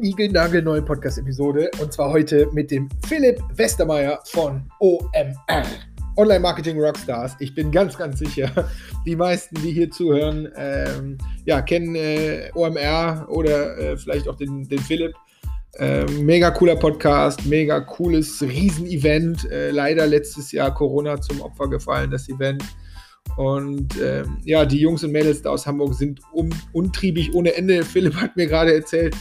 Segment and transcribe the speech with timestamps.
[0.00, 5.66] niegelnagelneue Podcast-Episode und zwar heute mit dem Philipp Westermeier von OMR.
[6.16, 7.36] Online Marketing Rockstars.
[7.38, 8.50] Ich bin ganz, ganz sicher,
[9.06, 14.66] die meisten, die hier zuhören, ähm, ja, kennen äh, OMR oder äh, vielleicht auch den,
[14.68, 15.14] den Philipp.
[15.74, 19.50] Äh, mega cooler Podcast, mega cooles Riesenevent.
[19.50, 22.64] Äh, leider letztes Jahr Corona zum Opfer gefallen, das Event.
[23.36, 27.84] Und ähm, ja, die Jungs und Mädels da aus Hamburg sind um, untriebig ohne Ende.
[27.84, 29.14] Philipp hat mir gerade erzählt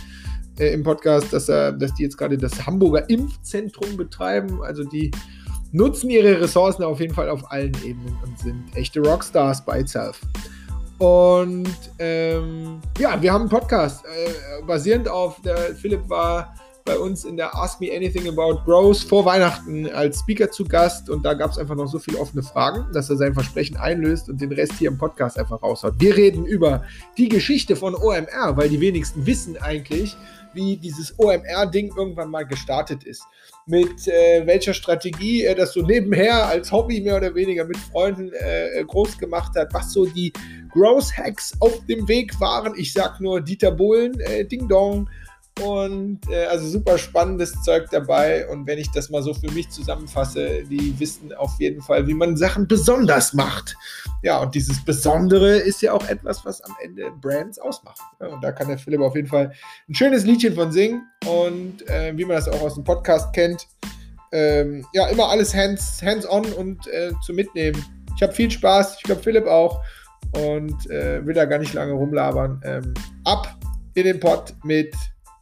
[0.60, 4.62] äh, im Podcast, dass, er, dass die jetzt gerade das Hamburger Impfzentrum betreiben.
[4.64, 5.12] Also die
[5.72, 10.20] nutzen ihre Ressourcen auf jeden Fall auf allen Ebenen und sind echte Rockstars by itself.
[10.98, 16.54] Und ähm, ja, wir haben einen Podcast äh, basierend auf der Philipp war
[16.90, 21.08] bei uns in der Ask Me Anything About Growth vor Weihnachten als Speaker zu Gast
[21.08, 24.28] und da gab es einfach noch so viele offene Fragen, dass er sein Versprechen einlöst
[24.28, 25.94] und den Rest hier im Podcast einfach raushaut.
[26.00, 26.84] Wir reden über
[27.16, 30.18] die Geschichte von OMR, weil die wenigsten wissen eigentlich,
[30.54, 33.24] wie dieses OMR-Ding irgendwann mal gestartet ist.
[33.66, 38.32] Mit äh, welcher Strategie er das so nebenher als Hobby mehr oder weniger mit Freunden
[38.34, 40.34] äh, groß gemacht hat, was so die
[40.72, 42.74] Growth Hacks auf dem Weg waren.
[42.78, 45.10] Ich sag nur Dieter Bohlen, äh, Ding Dong,
[45.62, 48.48] und äh, also super spannendes Zeug dabei.
[48.48, 52.14] Und wenn ich das mal so für mich zusammenfasse, die wissen auf jeden Fall, wie
[52.14, 53.76] man Sachen besonders macht.
[54.22, 58.00] Ja, und dieses Besondere ist ja auch etwas, was am Ende Brands ausmacht.
[58.20, 59.52] Ja, und da kann der Philipp auf jeden Fall
[59.88, 61.08] ein schönes Liedchen von singen.
[61.26, 63.68] Und äh, wie man das auch aus dem Podcast kennt,
[64.32, 67.84] ähm, ja, immer alles hands, hands on und äh, zu mitnehmen.
[68.16, 69.82] Ich habe viel Spaß, ich glaube Philipp auch.
[70.34, 72.62] Und äh, will da gar nicht lange rumlabern.
[72.64, 73.58] Ähm, ab
[73.96, 74.94] in den Pod mit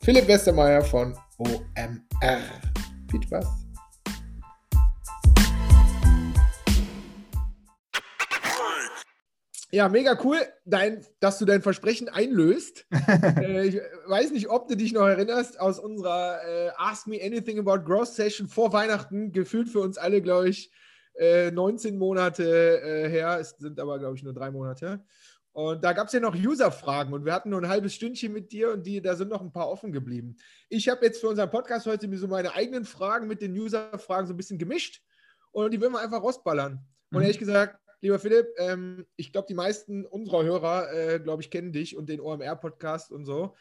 [0.02, 2.42] Philipp Westermeier von OMR.
[3.10, 3.68] Viel Spaß.
[9.70, 12.86] Ja, mega cool, dein, dass du dein Versprechen einlöst.
[13.20, 17.60] äh, ich weiß nicht, ob du dich noch erinnerst aus unserer äh, Ask Me Anything
[17.60, 20.72] About Growth Session vor Weihnachten, gefühlt für uns alle, glaube ich,
[21.16, 23.40] äh, 19 Monate äh, her.
[23.40, 25.04] Es sind aber, glaube ich, nur drei Monate.
[25.58, 28.52] Und da gab es ja noch User-Fragen und wir hatten nur ein halbes Stündchen mit
[28.52, 30.36] dir und die, da sind noch ein paar offen geblieben.
[30.70, 34.28] Ich habe jetzt für unseren Podcast heute mir so meine eigenen Fragen mit den User-Fragen
[34.28, 35.02] so ein bisschen gemischt
[35.50, 36.74] und die würden wir einfach rausballern.
[37.10, 37.24] Und mhm.
[37.24, 41.72] ehrlich gesagt, lieber Philipp, ähm, ich glaube, die meisten unserer Hörer, äh, glaube ich, kennen
[41.72, 43.56] dich und den OMR-Podcast und so.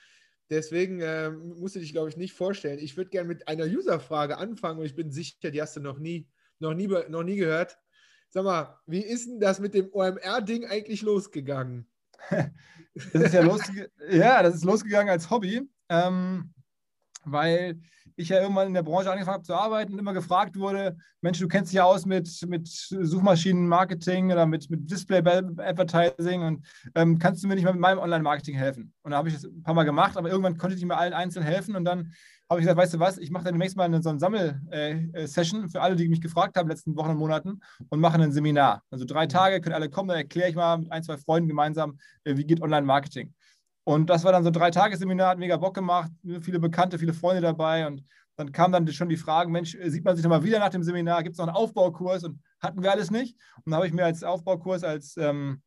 [0.51, 2.79] Deswegen äh, musst du dich, glaube ich, nicht vorstellen.
[2.79, 5.99] Ich würde gerne mit einer User-Frage anfangen und ich bin sicher, die hast du noch
[5.99, 6.29] nie,
[6.59, 7.79] noch nie, noch nie gehört.
[8.29, 11.87] Sag mal, wie ist denn das mit dem OMR-Ding eigentlich losgegangen?
[13.13, 16.55] Das ist ja, losge ja, das ist losgegangen als Hobby, ähm,
[17.25, 17.79] weil
[18.17, 21.39] ich ja irgendwann in der Branche angefangen habe zu arbeiten und immer gefragt wurde, Mensch,
[21.39, 27.43] du kennst dich ja aus mit, mit Suchmaschinenmarketing oder mit, mit Display-Advertising und ähm, kannst
[27.43, 28.93] du mir nicht mal mit meinem Online-Marketing helfen?
[29.03, 30.99] Und da habe ich das ein paar Mal gemacht, aber irgendwann konnte ich nicht mehr
[30.99, 32.13] allen einzeln helfen und dann
[32.49, 35.65] habe ich gesagt, weißt du was, ich mache dann demnächst mal eine, so eine Sammel-Session
[35.65, 38.23] äh, für alle, die mich gefragt haben in den letzten Wochen und Monaten und mache
[38.23, 38.83] ein Seminar.
[38.91, 39.31] Also drei mhm.
[39.31, 42.45] Tage, können alle kommen, dann erkläre ich mal mit ein, zwei Freunden gemeinsam, äh, wie
[42.45, 43.35] geht Online-Marketing.
[43.87, 46.11] Und das war dann so ein Drei-Tage-Seminar, hat mega Bock gemacht,
[46.41, 48.03] viele Bekannte, viele Freunde dabei und
[48.35, 50.83] dann kamen dann schon die Fragen, Mensch, äh, sieht man sich nochmal wieder nach dem
[50.83, 53.37] Seminar, gibt es noch einen Aufbaukurs und hatten wir alles nicht.
[53.59, 55.63] Und dann habe ich mir als Aufbaukurs, als ähm,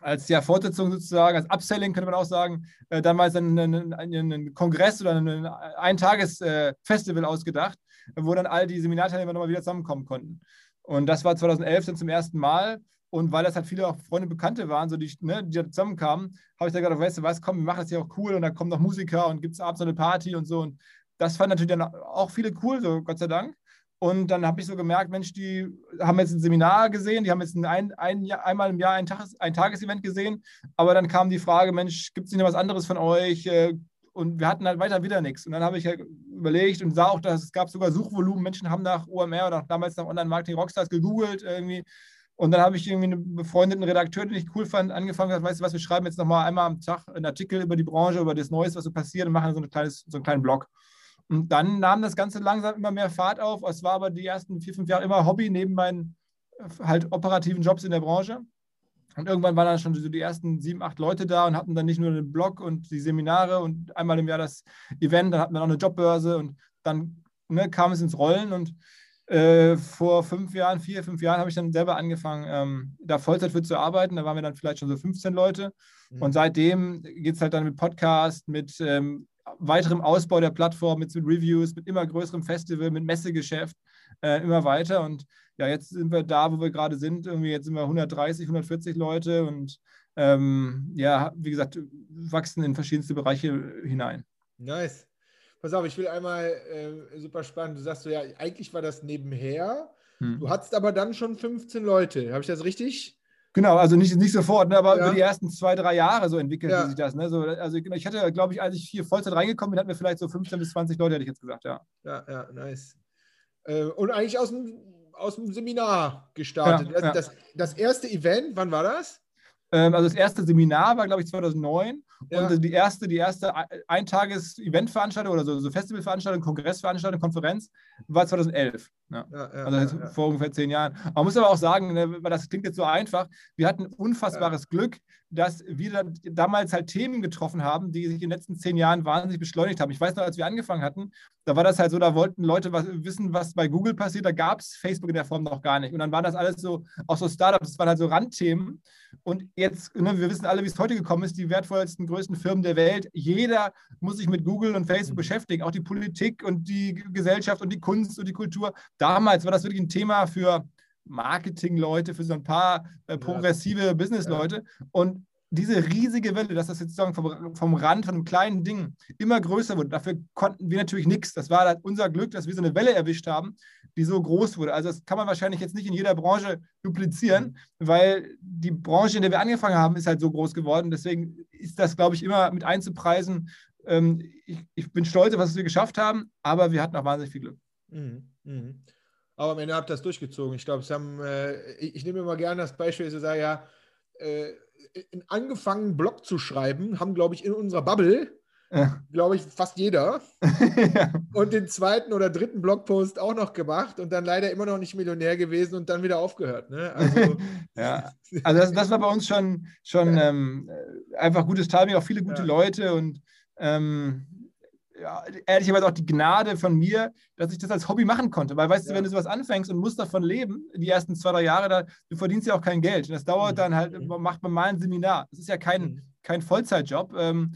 [0.00, 4.54] als ja, Fortsetzung sozusagen, als Upselling könnte man auch sagen, äh, damals einen, einen, einen,
[4.54, 7.78] Kongress oder ein Eintagesfestival äh, ausgedacht,
[8.16, 10.40] wo dann all die Seminarteilnehmer nochmal wieder zusammenkommen konnten.
[10.82, 12.80] Und das war 2011 dann zum ersten Mal.
[13.10, 15.64] Und weil das halt viele auch Freunde und Bekannte waren, so die, ne, die da
[15.66, 18.34] zusammenkamen, habe ich da gedacht, weißt du was, komm, wir machen das hier auch cool
[18.34, 20.60] und da kommen noch Musiker und gibt es abends noch eine Party und so.
[20.60, 20.80] Und
[21.18, 23.54] das fanden natürlich dann auch viele cool, so Gott sei Dank.
[24.02, 25.68] Und dann habe ich so gemerkt, Mensch, die
[26.00, 29.04] haben jetzt ein Seminar gesehen, die haben jetzt ein, ein, ein einmal im Jahr ein,
[29.04, 30.42] Tages, ein Tagesevent gesehen.
[30.76, 33.44] Aber dann kam die Frage, Mensch, gibt es nicht noch was anderes von euch?
[33.46, 33.74] Äh,
[34.12, 35.44] und wir hatten halt weiter wieder nichts.
[35.44, 36.00] Und dann habe ich halt
[36.34, 38.42] überlegt und sah auch, dass es gab sogar Suchvolumen.
[38.42, 41.84] Menschen haben nach OMR oder damals nach Online-Marketing Rockstars gegoogelt irgendwie.
[42.40, 45.60] Und dann habe ich irgendwie einen befreundeten Redakteur, den ich cool fand, angefangen, gesagt, weißt
[45.60, 48.34] du was, wir schreiben jetzt nochmal einmal am Tag einen Artikel über die Branche, über
[48.34, 50.66] das Neues, was so passiert und machen so, ein kleines, so einen kleinen Blog.
[51.28, 53.62] Und dann nahm das Ganze langsam immer mehr Fahrt auf.
[53.68, 56.16] Es war aber die ersten vier, fünf Jahre immer Hobby neben meinen
[56.58, 58.40] äh, halt operativen Jobs in der Branche.
[59.16, 61.84] Und irgendwann waren dann schon so die ersten sieben, acht Leute da und hatten dann
[61.84, 64.64] nicht nur den Blog und die Seminare und einmal im Jahr das
[64.98, 68.74] Event, dann hatten wir noch eine Jobbörse und dann ne, kam es ins Rollen und
[69.30, 73.52] äh, vor fünf Jahren, vier, fünf Jahren habe ich dann selber angefangen, ähm, da Vollzeit
[73.52, 74.16] für zu arbeiten.
[74.16, 75.72] Da waren wir dann vielleicht schon so 15 Leute.
[76.10, 76.22] Mhm.
[76.22, 79.28] Und seitdem geht es halt dann mit Podcast, mit ähm,
[79.60, 83.76] weiterem Ausbau der Plattform, mit, mit Reviews, mit immer größerem Festival, mit Messegeschäft,
[84.20, 85.04] äh, immer weiter.
[85.04, 85.24] Und
[85.58, 87.28] ja, jetzt sind wir da, wo wir gerade sind.
[87.28, 89.78] Irgendwie jetzt sind wir 130, 140 Leute und
[90.16, 91.78] ähm, ja, wie gesagt,
[92.08, 94.24] wachsen in verschiedenste Bereiche hinein.
[94.58, 95.06] Nice.
[95.60, 99.02] Pass auf, ich will einmal, äh, super spannend, du sagst so, ja, eigentlich war das
[99.02, 99.90] nebenher.
[100.18, 100.38] Hm.
[100.40, 103.18] Du hattest aber dann schon 15 Leute, habe ich das richtig?
[103.52, 105.06] Genau, also nicht, nicht sofort, ne, aber ja.
[105.06, 106.86] über die ersten zwei, drei Jahre so entwickelt ja.
[106.86, 107.16] sich das.
[107.16, 107.28] Ne?
[107.28, 110.20] So, also ich hatte, glaube ich, als ich hier Vollzeit reingekommen bin, hatten wir vielleicht
[110.20, 111.80] so 15 bis 20 Leute, hätte ich jetzt gesagt, ja.
[112.04, 112.96] Ja, ja, nice.
[113.64, 114.78] Äh, und eigentlich aus dem,
[115.12, 116.90] aus dem Seminar gestartet.
[116.92, 119.20] Ja, das, das, das erste Event, wann war das?
[119.72, 122.46] Ähm, also das erste Seminar war, glaube ich, 2009 ja.
[122.46, 123.54] und die erste, die erste
[123.88, 127.70] Eintages-Eventveranstaltung oder so, so Festivalveranstaltung, Kongressveranstaltung, Konferenz
[128.08, 128.90] war 2011.
[129.10, 129.26] Ja.
[129.32, 130.96] Ja, also vor ungefähr zehn Jahren.
[131.14, 134.68] Man muss aber auch sagen, ne, weil das klingt jetzt so einfach, wir hatten unfassbares
[134.68, 134.98] Glück,
[135.30, 139.38] dass wir damals halt Themen getroffen haben, die sich in den letzten zehn Jahren wahnsinnig
[139.38, 139.90] beschleunigt haben.
[139.90, 141.12] Ich weiß noch, als wir angefangen hatten,
[141.44, 144.32] da war das halt so, da wollten Leute was, wissen, was bei Google passiert, da
[144.32, 145.92] gab es Facebook in der Form noch gar nicht.
[145.92, 148.82] Und dann waren das alles so, auch so Startups, das waren halt so Randthemen.
[149.22, 152.62] Und jetzt, ne, wir wissen alle, wie es heute gekommen ist, die wertvollsten, größten Firmen
[152.62, 153.08] der Welt.
[153.12, 155.16] Jeder muss sich mit Google und Facebook mhm.
[155.16, 158.72] beschäftigen, auch die Politik und die Gesellschaft und die Kunst und die Kultur.
[159.00, 160.68] Damals war das wirklich ein Thema für
[161.04, 163.94] Marketing-Leute, für so ein paar äh, progressive ja.
[163.94, 164.62] Business-Leute.
[164.92, 168.94] Und diese riesige Welle, dass das jetzt sozusagen vom, vom Rand, von einem kleinen Ding
[169.18, 171.34] immer größer wurde, dafür konnten wir natürlich nichts.
[171.34, 173.56] Das war halt unser Glück, dass wir so eine Welle erwischt haben,
[173.96, 174.74] die so groß wurde.
[174.74, 177.88] Also das kann man wahrscheinlich jetzt nicht in jeder Branche duplizieren, mhm.
[177.88, 180.90] weil die Branche, in der wir angefangen haben, ist halt so groß geworden.
[180.90, 183.48] Deswegen ist das, glaube ich, immer mit einzupreisen.
[183.86, 187.40] Ähm, ich, ich, bin stolz, was wir geschafft haben, aber wir hatten auch wahnsinnig viel
[187.40, 187.58] Glück.
[187.88, 188.30] Mhm.
[188.50, 188.82] Mhm.
[189.36, 190.54] Aber am Ende habt ihr das durchgezogen.
[190.54, 193.40] Ich glaube, es haben, äh, ich, ich, nehme immer gerne das Beispiel, dass ich sage,
[193.40, 193.66] ja,
[194.18, 194.52] äh,
[195.28, 198.38] angefangen, Blog zu schreiben, haben, glaube ich, in unserer Bubble,
[198.70, 199.02] ja.
[199.12, 200.20] glaube ich, fast jeder.
[200.94, 201.12] ja.
[201.32, 204.94] Und den zweiten oder dritten Blogpost auch noch gemacht und dann leider immer noch nicht
[204.94, 206.70] Millionär gewesen und dann wieder aufgehört.
[206.70, 206.92] Ne?
[206.94, 207.36] Also,
[207.76, 208.12] ja,
[208.42, 210.70] also das, das, war bei uns schon, schon ähm,
[211.16, 213.22] einfach gutes Timing, auch viele gute Leute und
[213.56, 214.39] ähm,
[215.00, 218.56] ja, ehrlicherweise auch die Gnade von mir, dass ich das als Hobby machen konnte.
[218.56, 218.92] Weil, weißt ja.
[218.92, 221.84] du, wenn du sowas anfängst und musst davon leben, die ersten zwei, drei Jahre, da,
[222.08, 223.08] du verdienst ja auch kein Geld.
[223.08, 223.56] Und das dauert mhm.
[223.56, 224.08] dann halt, mhm.
[224.20, 225.26] macht man mal ein Seminar.
[225.30, 226.02] Das ist ja kein, mhm.
[226.22, 227.14] kein Vollzeitjob.
[227.16, 227.52] Ähm,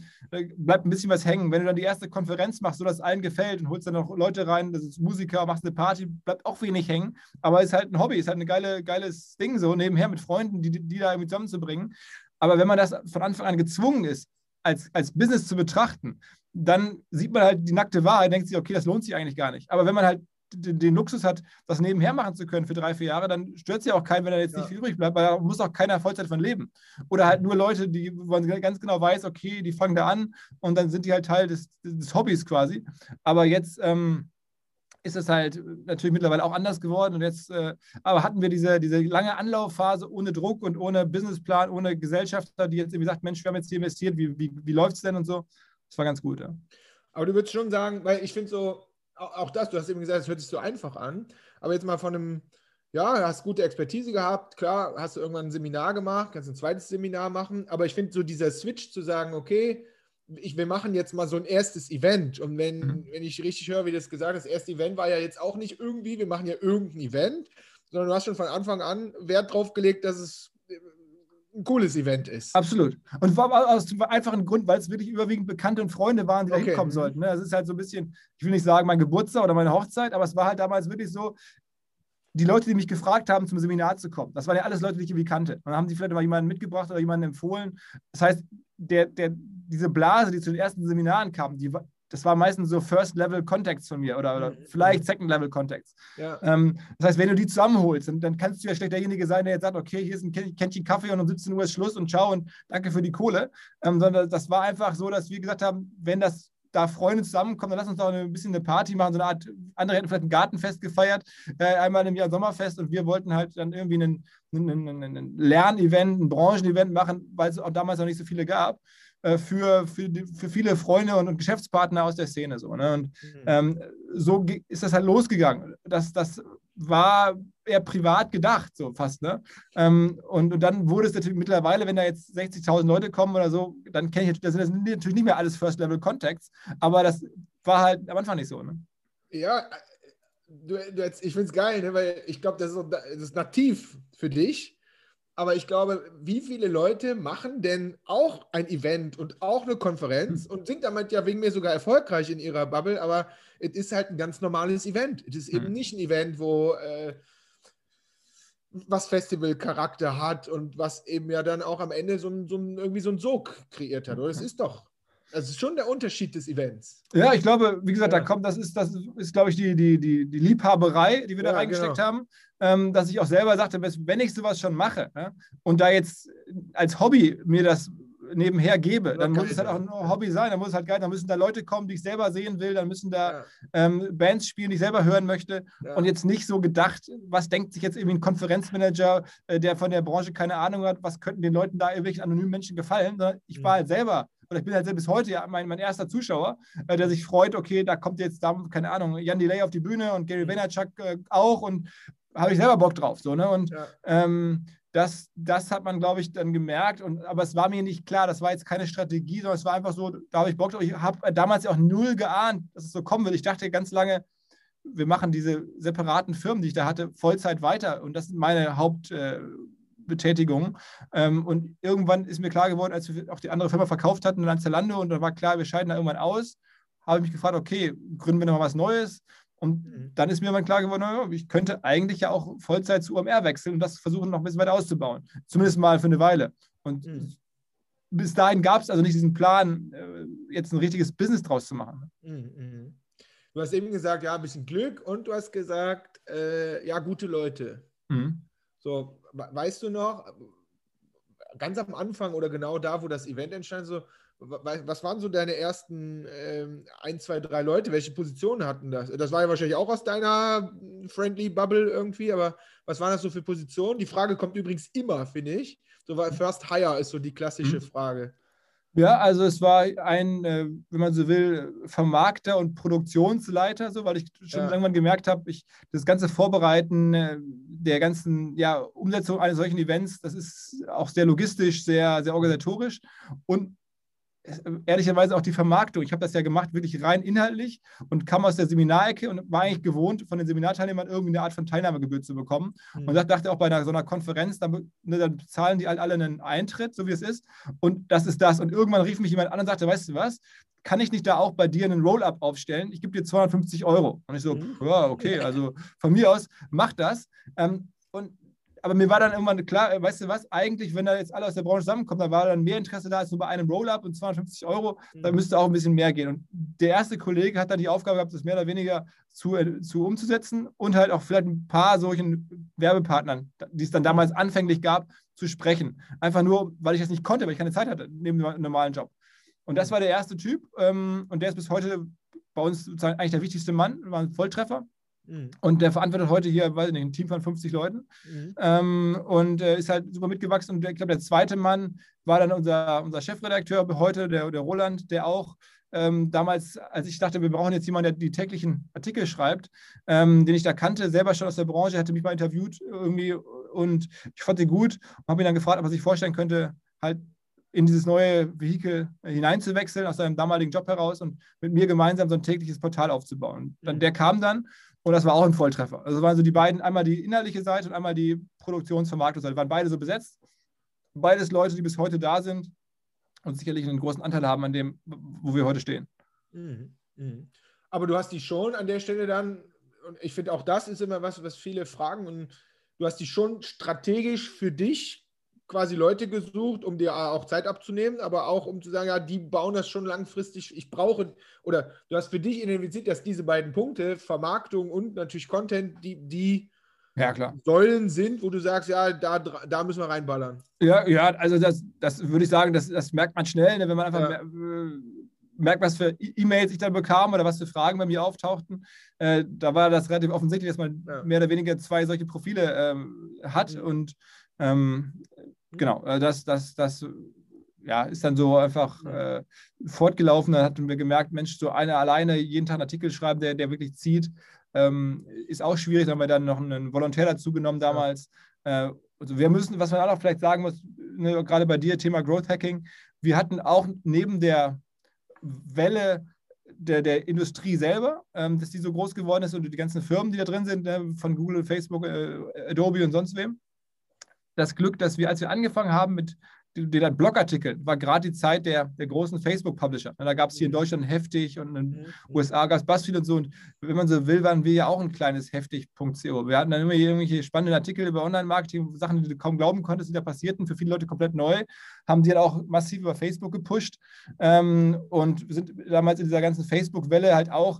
[0.57, 1.51] bleibt ein bisschen was hängen.
[1.51, 4.15] Wenn du dann die erste Konferenz machst, so dass allen gefällt und holst dann noch
[4.15, 7.17] Leute rein, das ist Musiker, machst eine Party, bleibt auch wenig hängen.
[7.41, 10.19] Aber es ist halt ein Hobby, ist halt ein geile, geiles Ding, so nebenher mit
[10.19, 11.93] Freunden, die, die da irgendwie zusammenzubringen.
[12.39, 14.27] Aber wenn man das von Anfang an gezwungen ist,
[14.63, 16.19] als, als Business zu betrachten,
[16.55, 19.51] dann sieht man halt die nackte Wahrheit, denkt sich, okay, das lohnt sich eigentlich gar
[19.51, 19.69] nicht.
[19.69, 20.21] Aber wenn man halt
[20.53, 23.85] den, Luxus hat, das nebenher machen zu können für drei, vier Jahre, dann stört es
[23.85, 24.59] ja auch keinen, wenn da jetzt ja.
[24.59, 26.71] nicht viel übrig bleibt, weil da muss auch keiner Vollzeit von leben.
[27.09, 30.77] Oder halt nur Leute, die, man ganz genau weiß, okay, die fangen da an und
[30.77, 32.85] dann sind die halt Teil des, des Hobbys quasi.
[33.23, 34.29] Aber jetzt ähm,
[35.03, 38.79] ist es halt natürlich mittlerweile auch anders geworden und jetzt, äh, aber hatten wir diese,
[38.79, 43.43] diese lange Anlaufphase ohne Druck und ohne Businessplan, ohne Gesellschafter, die jetzt irgendwie sagt, Mensch,
[43.43, 45.45] wir haben jetzt hier investiert, wie, wie, wie läuft es denn und so.
[45.89, 46.55] Das war ganz gut, ja.
[47.13, 48.85] Aber du würdest schon sagen, weil ich finde so,
[49.15, 51.27] auch das, du hast eben gesagt, es hört sich so einfach an,
[51.61, 52.41] aber jetzt mal von einem,
[52.91, 56.89] ja, hast gute Expertise gehabt, klar, hast du irgendwann ein Seminar gemacht, kannst ein zweites
[56.89, 59.85] Seminar machen, aber ich finde so dieser Switch zu sagen, okay,
[60.37, 62.39] ich, wir machen jetzt mal so ein erstes Event.
[62.39, 63.07] Und wenn, mhm.
[63.11, 65.55] wenn ich richtig höre, wie das gesagt hast, das erste Event war ja jetzt auch
[65.55, 67.49] nicht irgendwie, wir machen ja irgendein Event,
[67.91, 70.51] sondern du hast schon von Anfang an Wert drauf gelegt, dass es
[71.55, 72.55] ein cooles Event ist.
[72.55, 72.97] Absolut.
[73.19, 76.51] Und war aus dem einfachen Grund, weil es wirklich überwiegend Bekannte und Freunde waren, die
[76.51, 76.61] okay.
[76.61, 77.23] da hinkommen sollten.
[77.23, 80.13] Es ist halt so ein bisschen, ich will nicht sagen mein Geburtstag oder meine Hochzeit,
[80.13, 81.35] aber es war halt damals wirklich so,
[82.33, 84.97] die Leute, die mich gefragt haben, zum Seminar zu kommen, das waren ja alles Leute,
[84.97, 85.55] die ich irgendwie kannte.
[85.55, 87.79] Und dann haben sie vielleicht mal jemanden mitgebracht oder jemanden empfohlen.
[88.11, 88.43] Das heißt,
[88.77, 91.71] der, der, diese Blase, die zu den ersten Seminaren kam, die,
[92.15, 94.57] das war meistens so First-Level-Contacts von mir oder, oder mhm.
[94.67, 95.05] vielleicht.
[95.05, 95.93] Second-Level-Contacts.
[96.15, 96.39] Ja.
[96.43, 99.43] Ähm, das heißt, wenn du die zusammenholst, dann, dann kannst du ja schlecht derjenige sein,
[99.43, 101.97] der jetzt sagt, okay, hier ist ein Kännchen Kaffee und um 17 Uhr ist Schluss
[101.97, 103.51] und ciao und danke für die Kohle.
[103.83, 107.71] Ähm, sondern das war einfach so, dass wir gesagt haben, wenn das da Freunde zusammenkommen,
[107.71, 109.45] dann lass uns doch ein bisschen eine Party machen, so eine Art,
[109.75, 111.23] andere hätten vielleicht ein Gartenfest gefeiert,
[111.57, 116.91] äh, einmal im Jahr Sommerfest und wir wollten halt dann irgendwie ein Lernevent, ein Branchenevent
[116.91, 118.79] machen, weil es auch damals noch nicht so viele gab.
[119.25, 122.59] Äh, für, für, für viele Freunde und, und Geschäftspartner aus der Szene.
[122.59, 122.93] So, ne?
[122.93, 123.43] Und mhm.
[123.47, 125.73] ähm, so ist das halt losgegangen.
[125.83, 126.39] Das, das
[126.75, 129.23] war eher privat gedacht, so fast.
[129.23, 129.41] Ne?
[129.75, 133.49] Ähm, und, und dann wurde es natürlich mittlerweile, wenn da jetzt 60.000 Leute kommen oder
[133.49, 137.25] so, dann kenne ich, das sind das natürlich nicht mehr alles First-Level-Contacts, aber das
[137.63, 138.61] war halt am Anfang nicht so.
[138.61, 138.77] Ne?
[139.31, 139.67] Ja,
[140.47, 141.95] du, du, ich finde es geil, ne?
[141.95, 144.74] weil ich glaube, das, das, ist nativ für dich
[145.35, 150.45] aber ich glaube, wie viele Leute machen denn auch ein Event und auch eine Konferenz
[150.45, 150.51] hm.
[150.51, 153.27] und sind damit ja wegen mir sogar erfolgreich in ihrer Bubble, aber
[153.59, 155.23] es ist halt ein ganz normales Event.
[155.27, 155.73] Es ist eben hm.
[155.73, 157.15] nicht ein Event, wo äh,
[158.87, 162.77] was Festivalcharakter hat und was eben ja dann auch am Ende so ein, so ein,
[162.77, 164.17] irgendwie so einen Sog kreiert hat.
[164.17, 164.84] Oder es ist doch
[165.31, 167.03] Also schon der Unterschied des Events.
[167.13, 168.19] Ja, ich glaube, wie gesagt, ja.
[168.19, 171.43] da kommt, das ist, das ist, glaube ich, die, die, die, die Liebhaberei, die wir
[171.43, 172.07] ja, da reingesteckt genau.
[172.07, 172.27] haben,
[172.59, 176.29] ähm, dass ich auch selber sagte, wenn ich sowas schon mache ja, und da jetzt
[176.73, 177.91] als Hobby mir das
[178.33, 180.99] nebenher gebe, dann muss es halt auch ein Hobby sein, dann muss es halt geil,
[180.99, 183.45] dann müssen da Leute kommen, die ich selber sehen will, dann müssen da ja.
[183.73, 185.95] ähm, Bands spielen, die ich selber hören möchte ja.
[185.95, 189.91] und jetzt nicht so gedacht, was denkt sich jetzt irgendwie ein Konferenzmanager, äh, der von
[189.91, 193.39] der Branche keine Ahnung hat, was könnten den Leuten da irgendwelchen anonymen Menschen gefallen, sondern
[193.47, 193.75] ich war mhm.
[193.75, 197.09] halt selber oder ich bin halt bis heute ja mein, mein erster Zuschauer, äh, der
[197.09, 200.27] sich freut, okay, da kommt jetzt da, keine Ahnung, Jan Delay auf die Bühne und
[200.27, 200.49] Gary mhm.
[200.49, 201.89] Vaynerchuk äh, auch und
[202.35, 203.19] habe ich selber Bock drauf.
[203.19, 203.49] So, ne?
[203.49, 203.87] Und ja.
[204.03, 204.65] ähm,
[204.95, 207.01] das, das hat man, glaube ich, dann gemerkt.
[207.01, 209.73] Und, aber es war mir nicht klar, das war jetzt keine Strategie, sondern es war
[209.73, 210.81] einfach so, da habe ich Bock drauf.
[210.81, 213.35] Ich habe damals auch null geahnt, dass es so kommen wird.
[213.35, 214.23] Ich dachte ganz lange,
[214.85, 218.03] wir machen diese separaten Firmen, die ich da hatte, Vollzeit weiter.
[218.03, 220.77] Und das sind meine Hauptbetätigungen.
[221.11, 224.23] Äh, ähm, und irgendwann ist mir klar geworden, als wir auch die andere Firma verkauft
[224.23, 226.57] hatten, dann Zalando, und dann war klar, wir scheiden da irgendwann aus,
[227.05, 229.23] habe ich mich gefragt, okay, gründen wir noch mal was Neues?
[229.65, 230.11] Und mhm.
[230.15, 233.73] dann ist mir mal klar geworden, ich könnte eigentlich ja auch Vollzeit zu UMR wechseln
[233.73, 235.27] und das versuchen noch ein bisschen weiter auszubauen.
[235.47, 236.53] Zumindest mal für eine Weile.
[236.83, 237.33] Und mhm.
[238.11, 241.75] bis dahin gab es also nicht diesen Plan, äh, jetzt ein richtiges Business draus zu
[241.75, 242.11] machen.
[242.21, 242.99] Mhm, mhm.
[243.53, 247.25] Du hast eben gesagt, ja, ein bisschen Glück und du hast gesagt, äh, ja, gute
[247.25, 247.83] Leute.
[248.09, 248.41] Mhm.
[248.79, 250.31] So, weißt du noch,
[251.57, 254.03] ganz am Anfang oder genau da, wo das Event entstand, so,
[254.39, 257.91] was waren so deine ersten ähm, ein, zwei, drei Leute?
[257.91, 259.09] Welche Positionen hatten das?
[259.11, 260.71] Das war ja wahrscheinlich auch aus deiner
[261.07, 263.99] Friendly Bubble irgendwie, aber was waren das so für Positionen?
[263.99, 265.79] Die Frage kommt übrigens immer, finde ich.
[266.05, 267.81] So war First Hire ist so die klassische mhm.
[267.81, 268.33] Frage.
[268.97, 274.17] Ja, also es war ein, äh, wenn man so will, Vermarkter und Produktionsleiter, so, weil
[274.17, 274.69] ich schon ja.
[274.69, 280.21] irgendwann gemerkt habe, ich das ganze Vorbereiten äh, der ganzen ja, Umsetzung eines solchen Events,
[280.21, 283.01] das ist auch sehr logistisch, sehr, sehr organisatorisch.
[283.45, 283.75] Und
[284.85, 286.03] ehrlicherweise auch die Vermarktung.
[286.03, 289.61] Ich habe das ja gemacht, wirklich rein inhaltlich und kam aus der Seminarecke und war
[289.61, 292.73] eigentlich gewohnt, von den Seminarteilnehmern irgendwie eine Art von Teilnahmegebühr zu bekommen.
[292.93, 293.07] Mhm.
[293.07, 296.13] Und dachte auch bei einer, so einer Konferenz, dann, ne, dann bezahlen die halt alle
[296.13, 297.43] einen Eintritt, so wie es ist.
[297.79, 298.59] Und das ist das.
[298.59, 300.39] Und irgendwann rief mich jemand an und sagte, weißt du was,
[300.83, 302.91] kann ich nicht da auch bei dir einen Roll-up aufstellen?
[302.91, 304.21] Ich gebe dir 250 Euro.
[304.27, 304.77] Und ich so, mhm.
[304.81, 307.27] ja, okay, also von mir aus, mach das.
[307.57, 307.89] Ähm,
[308.85, 311.47] aber mir war dann irgendwann klar, äh, weißt du was, eigentlich, wenn da jetzt alle
[311.47, 314.05] aus der Branche zusammenkommen, dann war dann mehr Interesse da als nur bei einem Roll-Up
[314.05, 315.23] und 250 Euro, mhm.
[315.23, 316.27] dann müsste auch ein bisschen mehr gehen.
[316.27, 319.81] Und der erste Kollege hat dann die Aufgabe gehabt, das mehr oder weniger zu, äh,
[319.81, 324.83] zu umzusetzen und halt auch vielleicht ein paar solchen Werbepartnern, die es dann damals anfänglich
[324.83, 325.99] gab, zu sprechen.
[326.19, 328.93] Einfach nur, weil ich das nicht konnte, weil ich keine Zeit hatte, neben dem normalen
[328.93, 329.09] Job.
[329.63, 332.05] Und das war der erste Typ ähm, und der ist bis heute
[332.53, 334.85] bei uns eigentlich der wichtigste Mann, war ein Volltreffer.
[335.27, 335.51] Mhm.
[335.61, 338.55] Und der verantwortet heute hier, weiß ich nicht, ein Team von 50 Leuten mhm.
[338.59, 340.75] ähm, und äh, ist halt super mitgewachsen.
[340.75, 345.11] Und ich glaube, der zweite Mann war dann unser, unser Chefredakteur heute, der, der Roland,
[345.11, 345.55] der auch
[345.91, 349.69] ähm, damals, als ich dachte, wir brauchen jetzt jemanden, der die täglichen Artikel schreibt,
[350.07, 353.33] ähm, den ich da kannte, selber schon aus der Branche, hatte mich mal interviewt irgendwie
[353.33, 356.75] und ich fand ihn gut und habe ihn dann gefragt, ob er sich vorstellen könnte,
[357.01, 357.19] halt
[357.71, 362.35] in dieses neue Vehikel hineinzuwechseln aus seinem damaligen Job heraus und mit mir gemeinsam so
[362.35, 363.77] ein tägliches Portal aufzubauen.
[363.81, 363.99] Dann, mhm.
[363.99, 364.67] der kam dann
[365.05, 366.03] und das war auch ein Volltreffer.
[366.03, 369.87] Also waren so die beiden, einmal die inhaltliche Seite und einmal die Produktionsvermarktungsseite, waren beide
[369.87, 370.39] so besetzt.
[371.13, 372.71] Beides Leute, die bis heute da sind
[373.43, 376.07] und sicherlich einen großen Anteil haben an dem, wo wir heute stehen.
[376.53, 376.97] Mhm.
[377.17, 377.51] Mhm.
[377.91, 379.63] Aber du hast die schon an der Stelle dann,
[380.07, 382.47] und ich finde auch das ist immer was, was viele fragen, und
[382.97, 385.24] du hast die schon strategisch für dich
[385.67, 389.39] quasi Leute gesucht, um dir auch Zeit abzunehmen, aber auch um zu sagen, ja, die
[389.39, 390.75] bauen das schon langfristig.
[390.75, 395.47] Ich brauche, oder du hast für dich identifiziert, dass diese beiden Punkte, Vermarktung und natürlich
[395.47, 396.69] Content, die, die
[397.15, 397.57] ja, klar.
[397.63, 400.61] Säulen sind, wo du sagst, ja, da, da müssen wir reinballern.
[400.81, 403.95] Ja, ja, also das, das würde ich sagen, das, das merkt man schnell, ne, wenn
[403.95, 404.41] man einfach ja.
[404.41, 404.89] Äh,
[405.57, 408.85] merkt, was für e- E-Mails ich dann bekam oder was für Fragen bei mir auftauchten.
[409.17, 411.23] Äh, da war das relativ offensichtlich, dass man ja.
[411.23, 413.81] mehr oder weniger zwei solche Profile ähm, hat mhm.
[413.81, 414.15] und
[414.59, 415.23] ähm,
[415.71, 417.05] genau, äh, das, das, das
[417.85, 419.43] ja, ist dann so einfach äh,
[419.85, 420.53] fortgelaufen.
[420.53, 423.69] Dann hatten wir gemerkt, Mensch, so einer alleine jeden Tag einen Artikel schreiben, der, der
[423.69, 424.29] wirklich zieht,
[424.73, 426.05] ähm, ist auch schwierig.
[426.05, 428.29] Da haben wir dann noch einen Volontär dazu genommen damals.
[428.65, 428.87] Ja.
[428.87, 430.83] Äh, also wir müssen, was man auch noch vielleicht sagen muss,
[431.15, 432.85] ne, gerade bei dir, Thema Growth Hacking,
[433.21, 434.79] wir hatten auch neben der
[435.41, 436.25] Welle
[436.77, 440.31] der, der Industrie selber, ähm, dass die so groß geworden ist und die ganzen Firmen,
[440.31, 443.59] die da drin sind, ne, von Google, Facebook, äh, Adobe und sonst wem,
[444.55, 446.37] das Glück, dass wir, als wir angefangen haben mit
[446.77, 450.13] den dann Blogartikel, war gerade die Zeit der, der großen Facebook-Publisher.
[450.17, 450.77] Da gab es hier in mhm.
[450.77, 452.05] Deutschland heftig und in den mhm.
[452.29, 453.37] USA gab es BuzzFeed und so.
[453.37, 456.47] Und wenn man so will, waren wir ja auch ein kleines heftig.co.
[456.47, 460.09] Wir hatten dann immer irgendwelche spannenden Artikel über Online-Marketing, Sachen, die du kaum glauben konntest,
[460.09, 461.63] die da passierten, für viele Leute komplett neu.
[462.07, 463.97] Haben die dann auch massiv über Facebook gepusht
[464.39, 467.79] ähm, und sind damals in dieser ganzen Facebook-Welle halt auch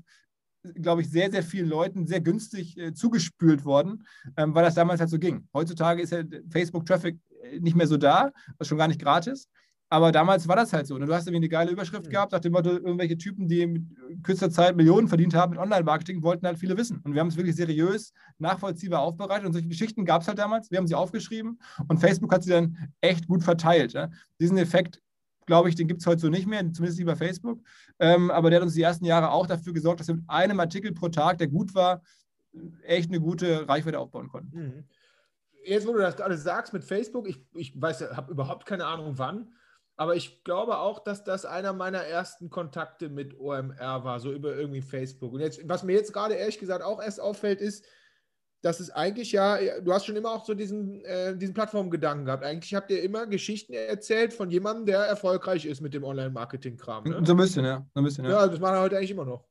[0.74, 4.04] glaube ich, sehr, sehr vielen Leuten sehr günstig äh, zugespült worden,
[4.38, 5.48] ähm, weil das damals halt so ging.
[5.54, 7.18] Heutzutage ist ja Facebook-Traffic
[7.60, 9.50] nicht mehr so da, was schon gar nicht gratis.
[9.90, 10.98] Aber damals war das halt so.
[10.98, 11.06] Ne?
[11.06, 12.10] du hast irgendwie eine geile Überschrift mhm.
[12.10, 13.84] gehabt, nach dem Motto, irgendwelche Typen, die mit
[14.24, 17.02] kürzester Zeit Millionen verdient haben mit Online-Marketing, wollten halt viele wissen.
[17.04, 19.46] Und wir haben es wirklich seriös, nachvollziehbar aufbereitet.
[19.46, 20.72] Und solche Geschichten gab es halt damals.
[20.72, 23.94] Wir haben sie aufgeschrieben und Facebook hat sie dann echt gut verteilt.
[23.94, 24.10] Ja?
[24.40, 25.02] Diesen Effekt,
[25.46, 27.60] glaube ich, den gibt es heute so nicht mehr, zumindest nicht bei Facebook.
[28.00, 30.60] Ähm, aber der hat uns die ersten Jahre auch dafür gesorgt, dass wir mit einem
[30.60, 32.02] Artikel pro Tag, der gut war,
[32.84, 34.58] echt eine gute Reichweite aufbauen konnten.
[34.58, 34.84] Mhm
[35.66, 39.18] jetzt, wo du das alles sagst mit Facebook, ich, ich weiß, habe überhaupt keine Ahnung
[39.18, 39.54] wann,
[39.98, 44.56] aber ich glaube auch, dass das einer meiner ersten Kontakte mit OMR war, so über
[44.56, 45.34] irgendwie Facebook.
[45.34, 47.86] Und jetzt, was mir jetzt gerade ehrlich gesagt auch erst auffällt, ist,
[48.66, 52.44] dass es eigentlich ja, du hast schon immer auch so diesen, äh, diesen Plattformgedanken gehabt.
[52.44, 57.04] Eigentlich habt ihr immer Geschichten erzählt von jemandem, der erfolgreich ist mit dem Online-Marketing-Kram.
[57.04, 57.22] Ne?
[57.24, 57.86] So ein bisschen, ja.
[57.94, 58.32] So ein bisschen, ja.
[58.32, 59.46] ja, das machen wir heute eigentlich immer noch.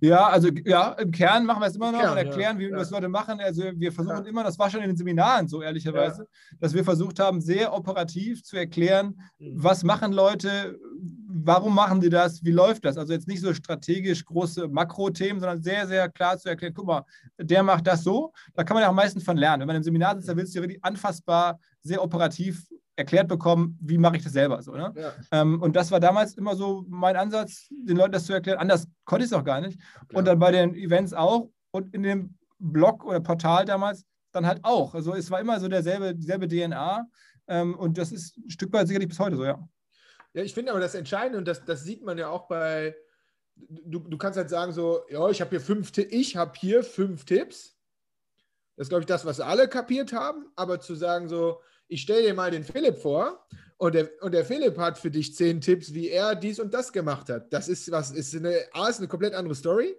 [0.00, 2.70] Ja, also ja, im Kern machen wir es immer noch Kern, und erklären, ja, wie
[2.70, 3.40] wir das Leute machen.
[3.40, 4.30] Also wir versuchen ja.
[4.30, 6.28] immer, das war schon in den Seminaren so ehrlicherweise,
[6.60, 9.62] dass wir versucht haben, sehr operativ zu erklären, mhm.
[9.62, 10.78] was machen Leute,
[11.26, 12.96] warum machen die das, wie läuft das.
[12.96, 17.04] Also jetzt nicht so strategisch große Makrothemen, sondern sehr, sehr klar zu erklären, guck mal,
[17.38, 19.60] der macht das so, da kann man ja am meisten von lernen.
[19.60, 22.66] Wenn man im Seminar sitzt, da willst du ja wirklich anfassbar, sehr operativ
[22.96, 24.72] erklärt bekommen, wie mache ich das selber so.
[24.72, 24.92] Ne?
[24.96, 25.12] Ja.
[25.32, 28.58] Ähm, und das war damals immer so mein Ansatz, den Leuten das zu erklären.
[28.58, 29.78] Anders konnte ich es auch gar nicht.
[29.78, 30.18] Klar.
[30.18, 34.60] Und dann bei den Events auch und in dem Blog oder Portal damals dann halt
[34.62, 34.94] auch.
[34.94, 37.06] Also es war immer so derselbe, dieselbe DNA.
[37.48, 39.58] Ähm, und das ist ein Stück weit sicherlich bis heute so, ja.
[40.32, 42.96] Ja, ich finde aber das Entscheidende, und das, das sieht man ja auch bei,
[43.56, 47.24] du, du kannst halt sagen so, ja, ich habe hier fünf, ich habe hier fünf
[47.24, 47.76] Tipps.
[48.76, 50.46] Das ist, glaube ich, das, was alle kapiert haben.
[50.56, 54.44] Aber zu sagen so, ich stelle dir mal den Philipp vor und der, und der
[54.44, 57.52] Philipp hat für dich zehn Tipps, wie er dies und das gemacht hat.
[57.52, 59.94] Das ist was, ist eine, A, ist eine komplett andere Story.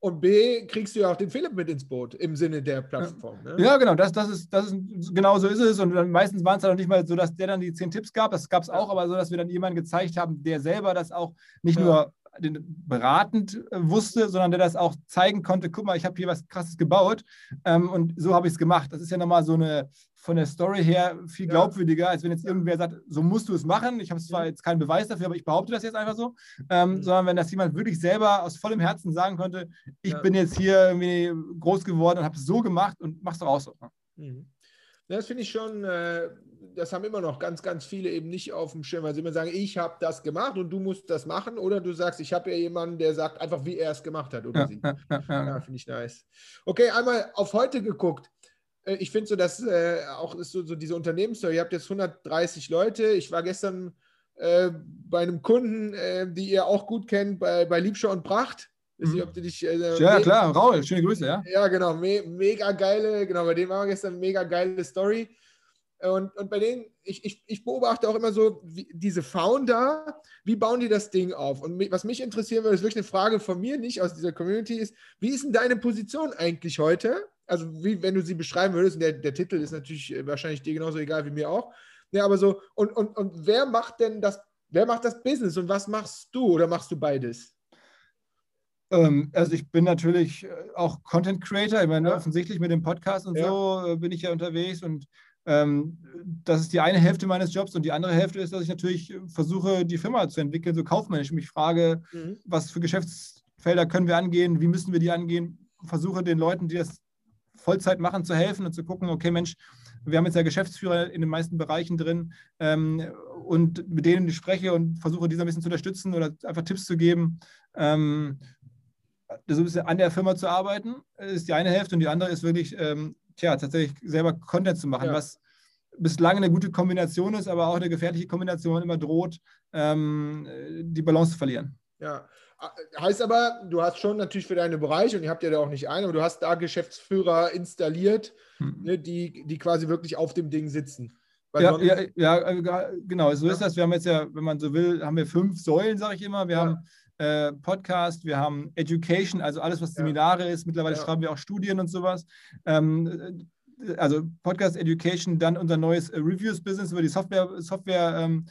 [0.00, 3.42] Und B, kriegst du ja auch den Philipp mit ins Boot im Sinne der Plattform.
[3.42, 3.56] Ne?
[3.58, 5.78] Ja, genau, das, das ist, das ist, genau so ist es.
[5.78, 7.90] Und dann meistens waren es dann auch nicht mal so, dass der dann die zehn
[7.90, 8.30] Tipps gab.
[8.30, 11.10] Das gab es auch, aber so, dass wir dann jemanden gezeigt haben, der selber das
[11.10, 11.84] auch nicht ja.
[11.84, 16.26] nur beratend äh, wusste, sondern der das auch zeigen konnte, guck mal, ich habe hier
[16.26, 17.24] was krasses gebaut
[17.64, 18.92] ähm, und so habe ich es gemacht.
[18.92, 19.88] Das ist ja nochmal so eine
[20.24, 23.66] von der Story her viel glaubwürdiger, als wenn jetzt irgendwer sagt, so musst du es
[23.66, 24.00] machen.
[24.00, 26.34] Ich habe zwar jetzt keinen Beweis dafür, aber ich behaupte das jetzt einfach so.
[26.70, 27.02] Ähm, mhm.
[27.02, 29.68] Sondern wenn das jemand wirklich selber aus vollem Herzen sagen könnte,
[30.00, 30.20] ich ja.
[30.20, 33.60] bin jetzt hier irgendwie groß geworden und habe es so gemacht und mach's doch auch
[33.60, 33.74] so.
[34.16, 34.46] Mhm.
[35.08, 36.30] Das finde ich schon, äh,
[36.74, 39.32] das haben immer noch ganz, ganz viele eben nicht auf dem Schirm, weil sie immer
[39.32, 41.58] sagen, ich habe das gemacht und du musst das machen.
[41.58, 44.46] Oder du sagst, ich habe ja jemanden, der sagt einfach, wie er es gemacht hat
[44.46, 44.80] oder ja, sie.
[44.82, 44.96] Ja,
[45.28, 46.26] ja, ja finde ich nice.
[46.64, 48.30] Okay, einmal auf heute geguckt.
[48.84, 51.56] Äh, ich finde so, dass äh, auch ist so, so diese Unternehmensstory.
[51.56, 53.04] Ihr habt jetzt 130 Leute.
[53.08, 53.94] Ich war gestern
[54.36, 54.70] äh,
[55.08, 58.70] bei einem Kunden, äh, die ihr auch gut kennt, bei, bei Liebschau und Pracht.
[58.98, 59.32] Mhm.
[59.34, 59.66] dich.
[59.66, 61.42] Äh, ja, klar, Raul, schöne Grüße, ja.
[61.46, 65.28] Ja, genau, me mega geile, genau, bei dem war gestern mega geile Story.
[66.00, 70.56] Und, und bei denen, ich, ich, ich beobachte auch immer so, wie, diese Founder, wie
[70.56, 71.62] bauen die das Ding auf?
[71.62, 74.74] Und was mich interessieren würde, ist wirklich eine Frage von mir, nicht aus dieser Community,
[74.74, 77.26] ist, wie ist denn deine Position eigentlich heute?
[77.46, 80.62] Also, wie, wenn du sie beschreiben würdest, und der, der Titel ist natürlich äh, wahrscheinlich
[80.62, 81.72] dir genauso egal wie mir auch.
[82.10, 85.68] Ja, aber so, und, und, und wer macht denn das, wer macht das Business und
[85.68, 87.54] was machst du oder machst du beides?
[88.90, 91.82] Ähm, also ich bin natürlich äh, auch Content Creator.
[91.82, 92.16] Ich meine, ja.
[92.16, 93.46] offensichtlich mit dem Podcast und ja.
[93.46, 95.06] so äh, bin ich ja unterwegs und
[95.46, 99.14] das ist die eine Hälfte meines Jobs und die andere Hälfte ist, dass ich natürlich
[99.26, 101.32] versuche, die Firma zu entwickeln, so kaufmännisch.
[101.32, 102.38] Mich frage, mhm.
[102.46, 106.76] was für Geschäftsfelder können wir angehen, wie müssen wir die angehen, versuche den Leuten, die
[106.76, 107.00] das
[107.56, 109.54] Vollzeit machen, zu helfen und zu gucken, okay, Mensch,
[110.04, 113.02] wir haben jetzt ja Geschäftsführer in den meisten Bereichen drin ähm,
[113.44, 116.84] und mit denen ich spreche und versuche, diese ein bisschen zu unterstützen oder einfach Tipps
[116.84, 117.38] zu geben.
[117.74, 118.38] Ähm,
[119.48, 122.30] so ein bisschen an der Firma zu arbeiten, ist die eine Hälfte und die andere
[122.30, 125.12] ist wirklich, ähm, tja, tatsächlich selber Content zu machen, ja.
[125.12, 125.40] was
[125.98, 129.38] bislang eine gute Kombination ist, aber auch eine gefährliche Kombination immer droht,
[129.72, 130.46] ähm,
[130.82, 131.78] die Balance zu verlieren.
[132.00, 132.28] Ja,
[132.98, 135.68] heißt aber, du hast schon natürlich für deine Bereiche, und ihr habt ja da auch
[135.68, 138.76] nicht einen, aber du hast da Geschäftsführer installiert, hm.
[138.82, 141.16] ne, die, die quasi wirklich auf dem Ding sitzen.
[141.56, 142.62] Ja, ja, ja, äh,
[143.06, 143.52] genau, so ja.
[143.52, 143.76] ist das.
[143.76, 146.48] Wir haben jetzt ja, wenn man so will, haben wir fünf Säulen, sage ich immer.
[146.48, 146.78] Wir haben
[147.18, 150.66] äh, Podcast, wir haben Education, also alles, was Seminare ist.
[150.66, 151.02] Mittlerweile ja.
[151.02, 152.26] schreiben wir auch Studien und sowas.
[152.66, 153.48] Ähm,
[153.98, 158.46] also Podcast Education, dann unser neues äh, Reviews-Business über die Software-Reviews-Plattform Software, ähm,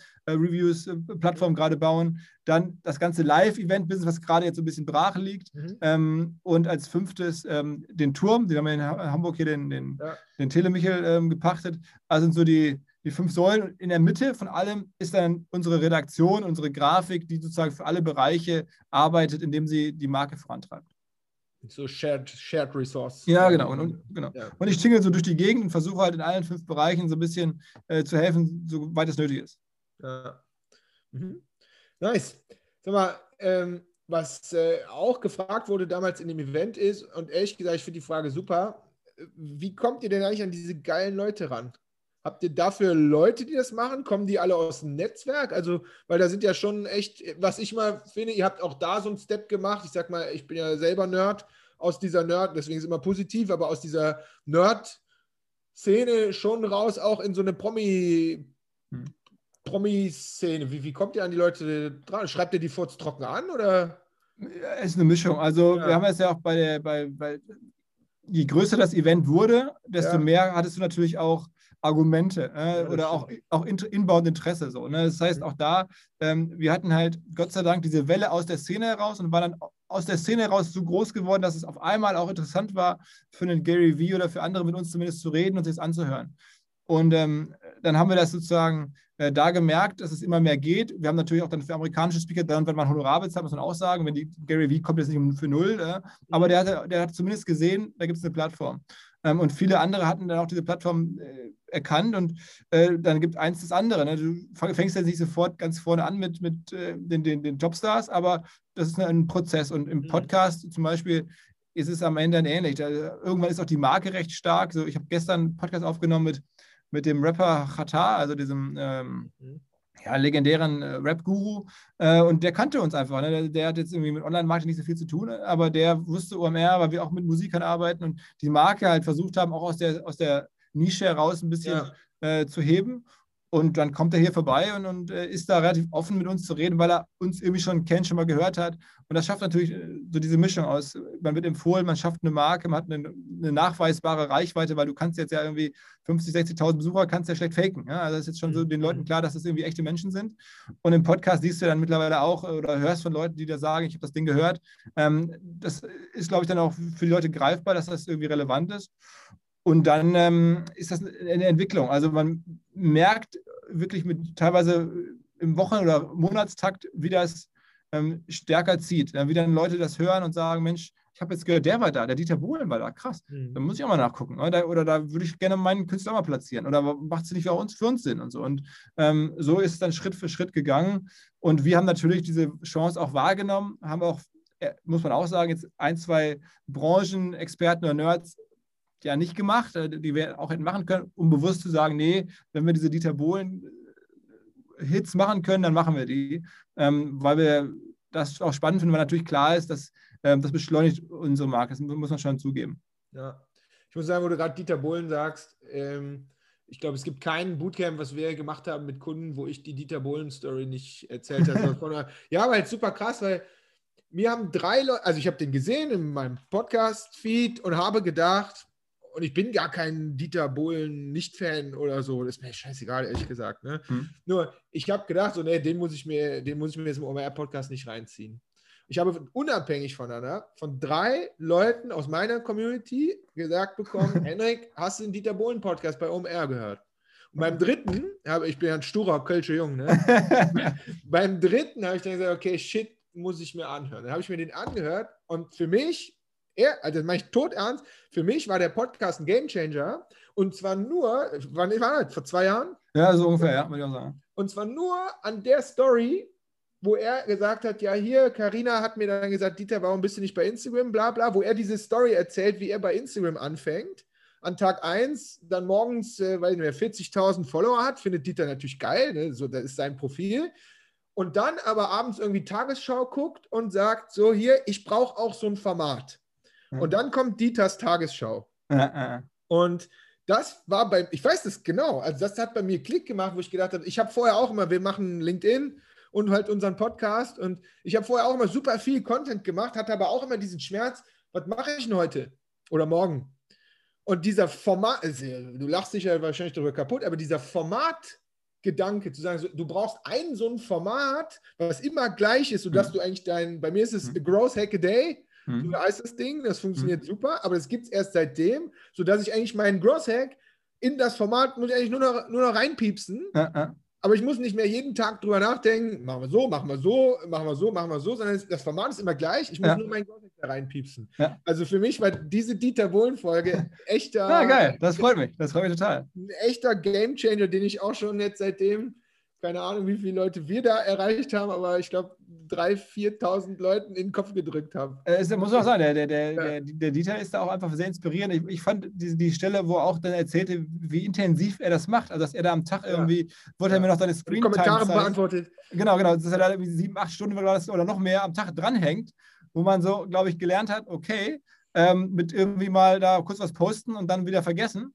[1.52, 2.20] äh, gerade bauen.
[2.46, 5.54] Dann das ganze Live-Event-Business, was gerade jetzt so ein bisschen brach liegt.
[5.56, 5.78] Mhm.
[5.82, 9.98] Ähm, und als fünftes ähm, den Turm, den haben wir in Hamburg hier den, den,
[10.00, 10.18] ja.
[10.40, 11.80] den Telemichel ähm, gepachtet.
[12.08, 13.64] Also sind so die, die fünf Säulen.
[13.64, 17.86] Und in der Mitte von allem ist dann unsere Redaktion, unsere Grafik, die sozusagen für
[17.86, 20.94] alle Bereiche arbeitet, indem sie die Marke vorantreibt.
[21.68, 23.26] So Shared, shared Resource.
[23.26, 23.72] Ja, genau.
[23.72, 24.32] Und, und genau.
[24.34, 24.52] Ja.
[24.58, 27.16] und ich tingle so durch die Gegend und versuche halt in allen fünf Bereichen so
[27.16, 29.58] ein bisschen äh, zu helfen, soweit es nötig ist.
[30.02, 30.44] Ja.
[31.12, 31.42] Mhm.
[32.00, 32.38] Nice.
[32.82, 37.58] Sag mal, ähm, was äh, auch gefragt wurde damals in dem Event ist, und ehrlich
[37.58, 38.84] gesagt, ich finde die Frage super,
[39.36, 41.72] wie kommt ihr denn eigentlich an diese geilen Leute ran?
[42.24, 44.04] Habt ihr dafür Leute, die das machen?
[44.06, 45.52] Kommen die alle aus dem Netzwerk?
[45.52, 49.02] Also, weil da sind ja schon echt, was ich mal finde, ihr habt auch da
[49.02, 49.84] so einen Step gemacht.
[49.86, 51.46] Ich sag mal, ich bin ja selber Nerd
[51.78, 57.20] aus dieser Nerd, deswegen ist es immer positiv, aber aus dieser Nerd-Szene schon raus, auch
[57.20, 58.46] in so eine Promi-
[58.90, 59.06] hm.
[59.66, 60.72] Promi-Szene.
[60.72, 62.28] Wie, wie kommt ihr an die Leute dran?
[62.28, 64.02] Schreibt ihr die Furz trocken an oder?
[64.80, 65.38] Es ist eine Mischung.
[65.40, 65.88] Also ja.
[65.88, 67.40] wir haben es ja auch bei der, bei, bei,
[68.28, 70.18] je größer das Event wurde, desto ja.
[70.18, 71.48] mehr hattest du natürlich auch
[71.84, 74.72] Argumente äh, oder auch, auch inbound Interesse.
[74.72, 75.06] So, ne?
[75.06, 75.86] Das heißt, auch da,
[76.22, 79.52] ähm, wir hatten halt Gott sei Dank diese Welle aus der Szene heraus und waren
[79.52, 83.00] dann aus der Szene heraus so groß geworden, dass es auf einmal auch interessant war,
[83.32, 85.84] für einen Gary Vee oder für andere mit uns zumindest zu reden und sich das
[85.84, 86.36] anzuhören.
[86.86, 90.94] Und ähm, dann haben wir das sozusagen äh, da gemerkt, dass es immer mehr geht.
[90.98, 93.60] Wir haben natürlich auch dann für amerikanische Speaker, dann, wenn man Honorar bezahlt, muss man
[93.60, 96.00] auch sagen, wenn die Gary Vee kommt jetzt nicht für null, äh,
[96.32, 98.82] aber der hat, der hat zumindest gesehen, da gibt es eine Plattform.
[99.24, 102.40] Ähm, und viele andere hatten dann auch diese Plattform äh, erkannt und
[102.72, 104.06] äh, dann gibt eins das andere.
[104.06, 104.16] Ne?
[104.16, 108.10] Du fängst jetzt nicht sofort ganz vorne an mit, mit äh, den, den, den Jobstars,
[108.10, 108.44] aber
[108.76, 109.72] das ist ein Prozess.
[109.72, 110.08] Und im mhm.
[110.08, 111.28] Podcast zum Beispiel
[111.74, 112.76] ist es am Ende dann ähnlich.
[112.76, 114.74] Da, irgendwann ist auch die Marke recht stark.
[114.74, 116.44] So, ich habe gestern einen Podcast aufgenommen mit,
[116.92, 119.62] mit dem Rapper Chata, also diesem ähm, mhm
[120.06, 121.66] ja, legendären äh, Rap-Guru
[121.98, 123.22] äh, und der kannte uns einfach.
[123.22, 123.30] Ne?
[123.30, 126.40] Der, der, hat jetzt irgendwie mit Online-Marketing nicht so viel zu tun, aber der wusste
[126.40, 129.78] OMR, weil wir auch mit Musikern arbeiten und die Marke halt versucht haben, auch aus
[129.78, 131.82] der, aus der Nische heraus ein bisschen
[132.22, 132.40] ja.
[132.42, 133.06] äh, zu heben.
[133.54, 136.44] Und dann kommt er hier vorbei und, und äh, ist da relativ offen mit uns
[136.44, 138.76] zu reden, weil er uns irgendwie schon kennt, schon mal gehört hat.
[139.08, 140.98] Und das schafft natürlich äh, so diese Mischung aus.
[141.22, 144.96] Man wird empfohlen, man schafft eine Marke, man hat eine, eine nachweisbare Reichweite, weil du
[144.96, 147.86] kannst jetzt ja irgendwie 50, 60.000 Besucher, kannst ja schlecht faken.
[147.88, 148.02] Ja?
[148.02, 148.70] Also ist jetzt schon so mhm.
[148.70, 150.34] den Leuten klar, dass das irgendwie echte Menschen sind.
[150.82, 153.60] Und im Podcast siehst du dann mittlerweile auch äh, oder hörst von Leuten, die da
[153.60, 154.62] sagen, ich habe das Ding gehört.
[154.96, 155.84] Ähm, das
[156.14, 158.92] ist, glaube ich, dann auch für die Leute greifbar, dass das irgendwie relevant ist.
[159.64, 161.90] Und dann ähm, ist das eine Entwicklung.
[161.90, 164.92] Also man merkt wirklich mit teilweise
[165.40, 167.50] im Wochen- oder Monatstakt, wie das
[167.92, 169.16] ähm, stärker zieht.
[169.16, 172.08] Dann wieder Leute das hören und sagen, Mensch, ich habe jetzt gehört, der war da,
[172.08, 173.24] der Dieter Bohlen war da, krass.
[173.30, 173.54] Mhm.
[173.54, 174.40] Da muss ich auch mal nachgucken.
[174.40, 176.66] Oder, oder da würde ich gerne meinen Künstler mal platzieren.
[176.66, 178.44] Oder macht es nicht für uns, für uns Sinn und so.
[178.44, 178.64] Und
[178.98, 181.10] ähm, so ist es dann Schritt für Schritt gegangen.
[181.40, 184.20] Und wir haben natürlich diese Chance auch wahrgenommen, haben auch,
[184.60, 188.36] äh, muss man auch sagen, jetzt ein, zwei Branchenexperten oder Nerds
[189.04, 192.28] ja nicht gemacht, äh, die wir auch hätten machen können, um bewusst zu sagen, nee,
[192.52, 193.64] wenn wir diese Dieter Bohlen
[194.80, 196.46] äh, Hits machen können, dann machen wir die,
[196.78, 197.74] ähm, weil wir
[198.12, 199.92] das auch spannend finden, weil natürlich klar ist, dass
[200.24, 202.82] ähm, das beschleunigt unsere Marke, das muss man schon zugeben.
[203.12, 203.42] Ja,
[203.90, 206.28] ich muss sagen, wo du gerade Dieter Bohlen sagst, ähm,
[206.68, 209.76] ich glaube, es gibt kein Bootcamp, was wir gemacht haben mit Kunden, wo ich die
[209.76, 212.08] Dieter Bohlen-Story nicht erzählt habe.
[212.32, 213.44] ja, weil es super krass, weil
[214.10, 218.68] mir haben drei Leute, also ich habe den gesehen in meinem Podcast-Feed und habe gedacht,
[219.14, 222.24] und ich bin gar kein Dieter Bohlen Nicht-Fan oder so.
[222.24, 223.64] Das ist mir scheißegal, ehrlich gesagt.
[223.64, 223.80] Ne?
[223.86, 224.10] Hm.
[224.26, 226.98] Nur, ich habe gedacht, so, nee, den muss ich mir, den muss ich mir jetzt
[226.98, 228.42] im OMR-Podcast nicht reinziehen.
[228.88, 235.04] Ich habe unabhängig voneinander von drei Leuten aus meiner Community gesagt bekommen: Henrik, hast du
[235.04, 236.82] den Dieter Bohlen-Podcast bei OMR gehört?
[237.32, 240.78] Und beim dritten, habe ich bin ja ein sturer Kölscher Jung, ne?
[241.06, 244.04] beim dritten habe ich dann gesagt, okay, shit, muss ich mir anhören.
[244.04, 246.18] Dann habe ich mir den angehört und für mich
[246.56, 250.56] er, also das meine ich tot ernst, für mich war der Podcast ein Gamechanger und
[250.56, 252.76] zwar nur, wann war das, vor zwei Jahren?
[252.94, 254.22] Ja, so ungefähr, ja, würde ich auch sagen.
[254.36, 256.30] Und zwar nur an der Story,
[256.82, 260.22] wo er gesagt hat, ja hier, Karina hat mir dann gesagt, Dieter, warum bist du
[260.22, 264.06] nicht bei Instagram, bla bla, wo er diese Story erzählt, wie er bei Instagram anfängt.
[264.42, 269.14] An Tag 1 dann morgens, äh, weil er 40.000 Follower hat, findet Dieter natürlich geil,
[269.14, 269.34] ne?
[269.34, 270.52] so, das ist sein Profil
[271.16, 275.48] und dann aber abends irgendwie Tagesschau guckt und sagt, so hier, ich brauche auch so
[275.48, 276.20] ein Format.
[276.80, 278.50] Und dann kommt Dieters Tagesschau.
[279.48, 279.90] Und
[280.26, 283.40] das war bei, ich weiß das genau, also das hat bei mir Klick gemacht, wo
[283.40, 285.82] ich gedacht habe, ich habe vorher auch immer, wir machen LinkedIn
[286.12, 289.92] und halt unseren Podcast und ich habe vorher auch immer super viel Content gemacht, hatte
[289.92, 292.32] aber auch immer diesen Schmerz, was mache ich denn heute
[292.70, 293.34] oder morgen?
[294.06, 299.22] Und dieser Format, also, du lachst dich ja wahrscheinlich darüber kaputt, aber dieser Formatgedanke, zu
[299.22, 302.94] sagen, du brauchst ein so ein Format, was immer gleich ist, sodass mhm.
[302.94, 304.24] du eigentlich dein, bei mir ist es mhm.
[304.24, 305.72] Growth Hack a Day, mhm.
[305.72, 307.08] so heißt das Ding, das funktioniert mhm.
[307.08, 310.38] super, aber es gibt es erst seitdem, sodass ich eigentlich meinen Growth Hack
[310.80, 313.26] in das Format muss ich eigentlich nur noch, nur noch reinpiepsen.
[313.34, 313.76] Ja, ja.
[314.02, 317.18] Aber ich muss nicht mehr jeden Tag drüber nachdenken, machen wir so, machen wir so,
[317.26, 319.50] machen wir so, machen wir so, sondern das Format ist immer gleich.
[319.50, 319.78] Ich muss ja.
[319.78, 321.10] nur meinen Gothic da reinpiepsen.
[321.46, 324.28] Also für mich war diese Dieter Bohlen-Folge echter.
[324.28, 325.32] Ja, geil, das freut mich.
[325.38, 326.10] Das freut mich total.
[326.18, 328.96] Ein echter Gamechanger, den ich auch schon jetzt seitdem
[329.44, 332.16] keine Ahnung, wie viele Leute wir da erreicht haben, aber ich glaube,
[332.50, 334.98] 3.000, 4.000 Leuten in den Kopf gedrückt haben.
[335.04, 336.60] Äh, es muss auch sein, der, der, der, ja.
[336.62, 338.34] der, Dieter ist da auch einfach sehr inspirierend.
[338.34, 341.90] Ich, ich fand die, die Stelle, wo er auch dann erzählte, wie intensiv er das
[341.90, 342.10] macht.
[342.12, 345.52] Also, dass er da am Tag irgendwie, wollte er mir noch seine screen Kommentare beantwortet.
[345.72, 349.12] Genau, genau, dass er da irgendwie sieben, acht Stunden oder noch mehr am Tag dranhängt,
[349.54, 351.42] wo man so, glaube ich, gelernt hat, okay,
[351.74, 354.94] ähm, mit irgendwie mal da kurz was posten und dann wieder vergessen